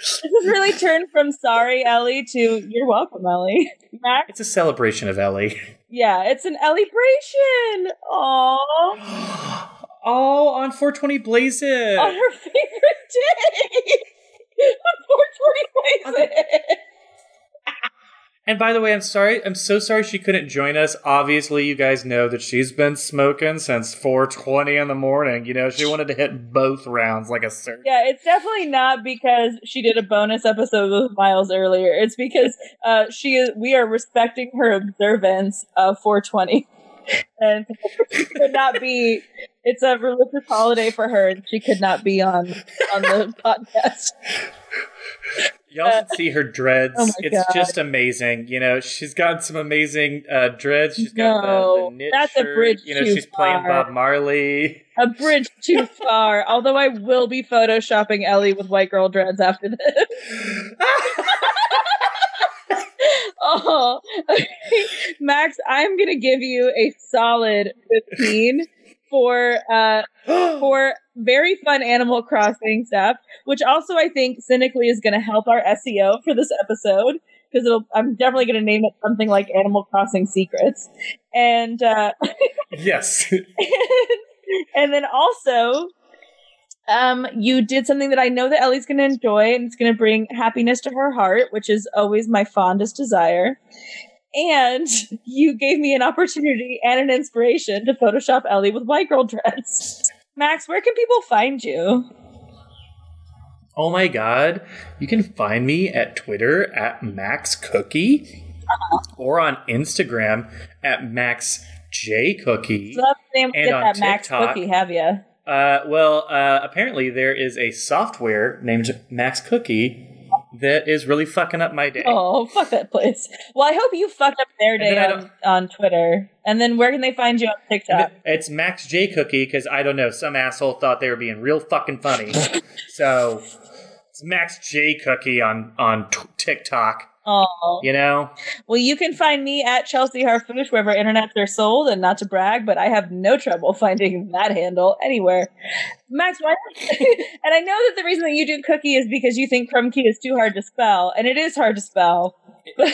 This 0.05 0.21
has 0.21 0.45
really 0.45 0.71
turned 0.73 1.09
from 1.11 1.31
sorry 1.31 1.83
Ellie 1.85 2.23
to 2.31 2.39
you're 2.69 2.87
welcome, 2.87 3.25
Ellie. 3.25 3.71
Max? 4.01 4.29
It's 4.29 4.39
a 4.39 4.45
celebration 4.45 5.09
of 5.09 5.17
Ellie. 5.17 5.59
Yeah, 5.89 6.23
it's 6.23 6.45
an 6.45 6.57
Ellebration. 6.63 7.91
Aww. 8.11 9.69
Oh, 10.07 10.49
on 10.49 10.71
420 10.71 11.17
Blaze 11.17 11.63
It. 11.63 11.97
On 11.97 12.13
her 12.13 12.31
favorite 12.31 13.09
day. 13.09 13.97
On 14.61 14.97
420 16.13 16.13
Blazes. 16.13 16.77
And 18.47 18.59
by 18.59 18.73
the 18.73 18.81
way, 18.81 18.93
I'm 18.93 19.01
sorry. 19.01 19.43
I'm 19.43 19.55
so 19.55 19.79
sorry 19.79 20.03
she 20.03 20.19
couldn't 20.19 20.49
join 20.49 20.77
us. 20.77 20.95
Obviously, 21.03 21.65
you 21.65 21.73
guys 21.73 22.05
know 22.05 22.29
that 22.29 22.43
she's 22.43 22.71
been 22.71 22.95
smoking 22.95 23.57
since 23.57 23.95
4:20 23.95 24.79
in 24.79 24.87
the 24.87 24.93
morning. 24.95 25.45
You 25.45 25.55
know, 25.55 25.71
she 25.71 25.85
wanted 25.85 26.07
to 26.09 26.13
hit 26.13 26.53
both 26.53 26.85
rounds 26.85 27.29
like 27.29 27.43
a 27.43 27.49
surgeon. 27.49 27.83
Yeah, 27.85 28.03
it's 28.05 28.23
definitely 28.23 28.67
not 28.67 29.03
because 29.03 29.53
she 29.63 29.81
did 29.81 29.97
a 29.97 30.03
bonus 30.03 30.45
episode 30.45 30.91
with 30.91 31.17
Miles 31.17 31.51
earlier. 31.51 31.91
It's 31.91 32.15
because 32.15 32.55
uh, 32.85 33.09
she 33.09 33.35
is. 33.35 33.49
We 33.55 33.73
are 33.75 33.87
respecting 33.87 34.51
her 34.55 34.73
observance 34.73 35.65
of 35.75 35.97
420, 35.99 36.67
and 37.39 37.65
she 38.11 38.25
could 38.25 38.51
not 38.51 38.79
be. 38.79 39.21
It's 39.63 39.81
a 39.81 39.97
religious 39.97 40.47
holiday 40.47 40.91
for 40.91 41.07
her, 41.07 41.27
and 41.29 41.43
she 41.49 41.59
could 41.59 41.81
not 41.81 42.03
be 42.03 42.21
on 42.21 42.47
on 42.93 43.01
the 43.01 43.33
podcast. 43.45 44.11
Y'all 45.69 45.91
should 45.91 46.07
see 46.15 46.29
her 46.29 46.43
dreads. 46.43 46.93
Oh 46.97 47.09
it's 47.17 47.35
God. 47.35 47.45
just 47.53 47.77
amazing. 47.77 48.47
You 48.47 48.61
know, 48.61 48.79
she's 48.79 49.13
got 49.13 49.43
some 49.43 49.57
amazing 49.57 50.23
uh, 50.31 50.49
dreads. 50.49 50.95
She's 50.95 51.11
got 51.11 51.41
the, 51.41 51.47
No, 51.47 51.89
the 51.89 51.95
knit 51.97 52.11
that's 52.13 52.35
a 52.37 52.39
shirt. 52.41 52.55
bridge 52.55 52.81
You 52.85 52.95
know, 52.95 53.03
she's 53.03 53.25
playing. 53.25 53.63
Bob 53.63 53.89
Marley. 53.91 54.83
A 54.97 55.07
bridge 55.07 55.47
too 55.61 55.85
far. 55.85 56.45
Although 56.47 56.77
I 56.77 56.87
will 56.87 57.27
be 57.27 57.43
photoshopping 57.43 58.23
Ellie 58.25 58.53
with 58.53 58.69
white 58.69 58.89
girl 58.89 59.09
dreads 59.09 59.41
after 59.41 59.67
this. 59.67 59.77
oh, 63.67 64.01
Max, 65.19 65.57
I'm 65.67 65.97
gonna 65.97 66.15
give 66.15 66.41
you 66.41 66.73
a 66.75 66.93
solid 66.99 67.73
15 68.09 68.65
for 69.09 69.57
uh 69.71 70.01
for 70.59 70.95
very 71.15 71.55
fun 71.63 71.83
Animal 71.83 72.23
Crossing 72.23 72.85
stuff, 72.85 73.17
which 73.45 73.61
also 73.61 73.95
I 73.95 74.09
think 74.09 74.41
cynically 74.41 74.87
is 74.87 74.99
going 74.99 75.13
to 75.13 75.19
help 75.19 75.47
our 75.47 75.63
SEO 75.63 76.23
for 76.23 76.33
this 76.33 76.49
episode 76.61 77.19
because 77.51 77.65
it'll. 77.65 77.85
I'm 77.93 78.15
definitely 78.15 78.45
going 78.45 78.59
to 78.59 78.65
name 78.65 78.83
it 78.83 78.93
something 79.01 79.29
like 79.29 79.49
Animal 79.55 79.83
Crossing 79.83 80.25
Secrets, 80.25 80.89
and 81.33 81.81
uh, 81.81 82.11
yes. 82.71 83.31
and 84.75 84.93
then 84.93 85.05
also. 85.05 85.89
Um, 86.87 87.27
you 87.35 87.65
did 87.65 87.87
something 87.87 88.09
that 88.11 88.19
I 88.19 88.29
know 88.29 88.49
that 88.49 88.61
Ellie's 88.61 88.85
going 88.85 88.97
to 88.97 89.05
enjoy, 89.05 89.55
and 89.55 89.65
it's 89.65 89.75
going 89.75 89.91
to 89.91 89.97
bring 89.97 90.27
happiness 90.31 90.79
to 90.81 90.91
her 90.91 91.11
heart, 91.11 91.47
which 91.51 91.69
is 91.69 91.87
always 91.95 92.27
my 92.27 92.43
fondest 92.43 92.95
desire. 92.95 93.59
And 94.35 94.87
you 95.25 95.57
gave 95.57 95.79
me 95.79 95.95
an 95.95 96.01
opportunity 96.01 96.79
and 96.83 96.99
an 96.99 97.09
inspiration 97.09 97.85
to 97.85 97.93
Photoshop 97.93 98.43
Ellie 98.49 98.71
with 98.71 98.83
white 98.83 99.09
girl 99.09 99.23
dreads. 99.23 100.11
Max, 100.35 100.67
where 100.67 100.81
can 100.81 100.93
people 100.93 101.21
find 101.21 101.63
you? 101.63 102.09
Oh 103.77 103.89
my 103.89 104.07
god. 104.07 104.61
You 104.99 105.07
can 105.07 105.23
find 105.23 105.65
me 105.65 105.89
at 105.89 106.15
Twitter 106.15 106.73
at 106.73 107.03
Max 107.03 107.55
Cookie 107.55 108.43
or 109.17 109.39
on 109.39 109.57
Instagram 109.69 110.49
at 110.83 111.09
Max 111.09 111.63
J 111.91 112.35
Cookie. 112.35 112.93
So 112.93 113.01
that's 113.01 113.19
the 113.33 113.39
name 113.39 113.51
And 113.53 113.65
get 113.65 113.73
on 113.73 113.81
that 113.81 113.99
Max 113.99 114.27
TikTok. 114.27 114.49
cookie, 114.49 114.67
have 114.67 114.91
you? 114.91 115.19
Uh, 115.47 115.79
well, 115.87 116.25
uh, 116.29 116.59
apparently 116.63 117.09
there 117.09 117.33
is 117.33 117.57
a 117.57 117.71
software 117.71 118.59
named 118.63 118.99
Max 119.09 119.41
Cookie 119.41 120.07
that 120.59 120.87
is 120.87 121.05
really 121.05 121.25
fucking 121.25 121.61
up 121.61 121.73
my 121.73 121.89
day. 121.89 122.03
Oh, 122.05 122.45
fuck 122.47 122.69
that 122.69 122.91
place. 122.91 123.29
Well, 123.53 123.67
I 123.67 123.73
hope 123.73 123.91
you 123.93 124.09
fucked 124.09 124.39
up 124.39 124.47
their 124.59 124.77
day 124.77 124.97
on, 125.05 125.31
on 125.43 125.69
Twitter. 125.69 126.31
And 126.45 126.59
then 126.59 126.77
where 126.77 126.91
can 126.91 127.01
they 127.01 127.13
find 127.13 127.39
you 127.39 127.47
on 127.47 127.55
TikTok? 127.69 128.11
It's 128.23 128.49
Max 128.49 128.87
J 128.87 129.07
Cookie 129.07 129.45
because 129.45 129.67
I 129.67 129.83
don't 129.83 129.95
know, 129.95 130.11
some 130.11 130.35
asshole 130.35 130.73
thought 130.79 130.99
they 130.99 131.09
were 131.09 131.15
being 131.15 131.41
real 131.41 131.59
fucking 131.59 131.99
funny. 131.99 132.33
so 132.89 133.43
it's 134.09 134.23
Max 134.23 134.69
J 134.69 134.99
Cookie 135.03 135.41
on 135.41 135.73
on 135.77 136.09
t- 136.09 136.19
TikTok. 136.37 137.09
Oh, 137.27 137.79
You 137.81 137.91
know, 137.91 138.29
well, 138.67 138.77
you 138.77 138.95
can 138.95 139.13
find 139.13 139.43
me 139.43 139.63
at 139.63 139.87
Chelsea 139.87 140.23
Harfouche 140.23 140.71
wherever 140.71 140.93
internets 140.93 141.31
are 141.35 141.47
sold, 141.47 141.87
and 141.87 141.99
not 141.99 142.19
to 142.19 142.25
brag, 142.25 142.65
but 142.65 142.77
I 142.77 142.85
have 142.85 143.09
no 143.11 143.35
trouble 143.37 143.73
finding 143.85 144.29
that 144.31 144.51
handle 144.51 144.97
anywhere. 145.03 145.47
Max, 146.09 146.37
why? 146.39 146.55
and 146.99 147.53
I 147.53 147.61
know 147.61 147.77
that 147.87 147.93
the 147.95 148.03
reason 148.03 148.25
that 148.25 148.33
you 148.33 148.45
do 148.45 148.61
cookie 148.61 148.95
is 148.95 149.07
because 149.09 149.37
you 149.37 149.47
think 149.47 149.71
crumb 149.71 149.89
key 149.89 150.01
is 150.01 150.19
too 150.19 150.35
hard 150.35 150.53
to 150.53 150.61
spell, 150.61 151.13
and 151.17 151.25
it 151.25 151.37
is 151.37 151.55
hard 151.55 151.75
to 151.77 151.81
spell. 151.81 152.35
but 152.77 152.87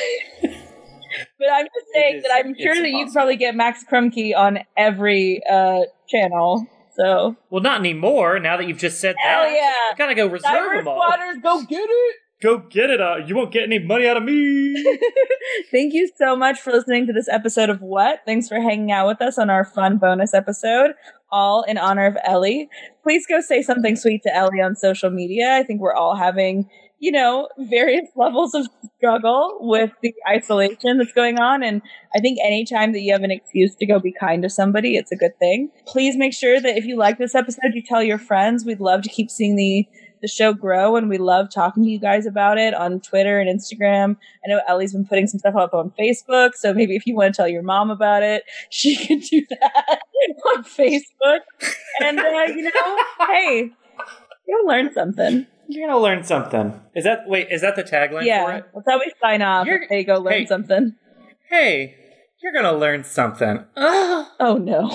I'm 1.51 1.65
just 1.65 1.87
saying 1.93 2.17
is- 2.17 2.23
that 2.23 2.31
I'm 2.33 2.55
sure 2.57 2.75
that 2.75 2.89
you 2.89 3.11
probably 3.11 3.35
get 3.35 3.55
Max 3.55 3.83
Crumkey 3.83 4.35
on 4.35 4.59
every 4.77 5.41
uh, 5.49 5.81
channel. 6.07 6.67
So 6.95 7.35
well, 7.49 7.61
not 7.61 7.79
anymore. 7.79 8.39
Now 8.39 8.57
that 8.57 8.67
you've 8.67 8.77
just 8.77 8.99
said 8.99 9.15
that, 9.15 9.29
hell 9.29 9.49
yeah. 9.49 9.97
gotta 9.97 10.13
go 10.13 10.27
reserve 10.27 10.75
them 10.75 10.87
all. 10.87 11.01
go 11.41 11.63
get 11.63 11.87
it! 11.89 12.15
Go 12.41 12.57
get 12.57 12.89
it. 12.89 12.99
Uh, 12.99 13.17
you 13.17 13.35
won't 13.35 13.51
get 13.51 13.63
any 13.63 13.77
money 13.77 14.07
out 14.07 14.17
of 14.17 14.23
me. 14.23 14.73
Thank 15.71 15.93
you 15.93 16.09
so 16.17 16.35
much 16.35 16.59
for 16.59 16.71
listening 16.71 17.05
to 17.05 17.13
this 17.13 17.29
episode 17.29 17.69
of 17.69 17.81
What. 17.81 18.21
Thanks 18.25 18.47
for 18.47 18.59
hanging 18.59 18.91
out 18.91 19.07
with 19.07 19.21
us 19.21 19.37
on 19.37 19.51
our 19.51 19.63
fun 19.63 19.97
bonus 19.97 20.33
episode, 20.33 20.93
all 21.31 21.61
in 21.61 21.77
honor 21.77 22.07
of 22.07 22.17
Ellie. 22.23 22.67
Please 23.03 23.27
go 23.27 23.41
say 23.41 23.61
something 23.61 23.95
sweet 23.95 24.23
to 24.23 24.35
Ellie 24.35 24.59
on 24.59 24.75
social 24.75 25.11
media. 25.11 25.55
I 25.55 25.61
think 25.61 25.81
we're 25.81 25.93
all 25.93 26.15
having, 26.15 26.67
you 26.97 27.11
know, 27.11 27.47
various 27.59 28.09
levels 28.15 28.55
of 28.55 28.67
struggle 28.97 29.59
with 29.59 29.91
the 30.01 30.11
isolation 30.27 30.97
that's 30.97 31.13
going 31.13 31.39
on. 31.39 31.61
And 31.61 31.83
I 32.15 32.19
think 32.21 32.39
anytime 32.43 32.91
that 32.93 33.01
you 33.01 33.13
have 33.13 33.21
an 33.21 33.29
excuse 33.29 33.75
to 33.75 33.85
go 33.85 33.99
be 33.99 34.11
kind 34.19 34.41
to 34.41 34.49
somebody, 34.49 34.97
it's 34.97 35.11
a 35.11 35.15
good 35.15 35.37
thing. 35.37 35.69
Please 35.85 36.17
make 36.17 36.33
sure 36.33 36.59
that 36.59 36.75
if 36.75 36.85
you 36.85 36.97
like 36.97 37.19
this 37.19 37.35
episode, 37.35 37.75
you 37.75 37.83
tell 37.83 38.01
your 38.01 38.17
friends. 38.17 38.65
We'd 38.65 38.79
love 38.79 39.03
to 39.03 39.09
keep 39.09 39.29
seeing 39.29 39.55
the 39.55 39.87
the 40.21 40.27
show 40.27 40.53
grow 40.53 40.95
and 40.95 41.09
we 41.09 41.17
love 41.17 41.49
talking 41.49 41.83
to 41.83 41.89
you 41.89 41.99
guys 41.99 42.25
about 42.25 42.57
it 42.57 42.73
on 42.73 42.99
Twitter 43.01 43.39
and 43.39 43.49
Instagram. 43.49 44.17
I 44.45 44.49
know 44.49 44.61
Ellie's 44.67 44.93
been 44.93 45.05
putting 45.05 45.27
some 45.27 45.39
stuff 45.39 45.55
up 45.55 45.73
on 45.73 45.91
Facebook, 45.99 46.55
so 46.55 46.73
maybe 46.73 46.95
if 46.95 47.05
you 47.07 47.15
want 47.15 47.33
to 47.33 47.37
tell 47.37 47.47
your 47.47 47.63
mom 47.63 47.89
about 47.89 48.23
it, 48.23 48.43
she 48.69 48.95
can 48.95 49.19
do 49.19 49.45
that 49.49 49.99
on 50.55 50.63
Facebook. 50.63 51.39
And 52.01 52.19
uh, 52.19 52.23
you 52.47 52.63
know, 52.63 52.97
hey, 53.27 53.71
you'll 54.47 54.67
learn 54.67 54.93
something. 54.93 55.47
You're 55.67 55.87
gonna 55.87 56.01
learn 56.01 56.23
something. 56.23 56.79
Is 56.95 57.05
that 57.05 57.23
wait? 57.27 57.47
Is 57.49 57.61
that 57.61 57.75
the 57.77 57.83
tagline 57.83 58.19
for 58.19 58.23
Yeah, 58.23 58.57
it? 58.57 58.65
that's 58.73 58.87
how 58.89 58.99
we 58.99 59.11
sign 59.21 59.41
off. 59.41 59.65
You're- 59.67 59.87
Hey, 59.87 60.03
go 60.03 60.15
learn 60.19 60.33
hey. 60.33 60.45
something. 60.45 60.95
Hey, 61.49 61.95
you're 62.43 62.51
gonna 62.53 62.73
learn 62.77 63.03
something. 63.05 63.63
Ugh. 63.77 64.25
Oh 64.39 64.57
no. 64.57 64.89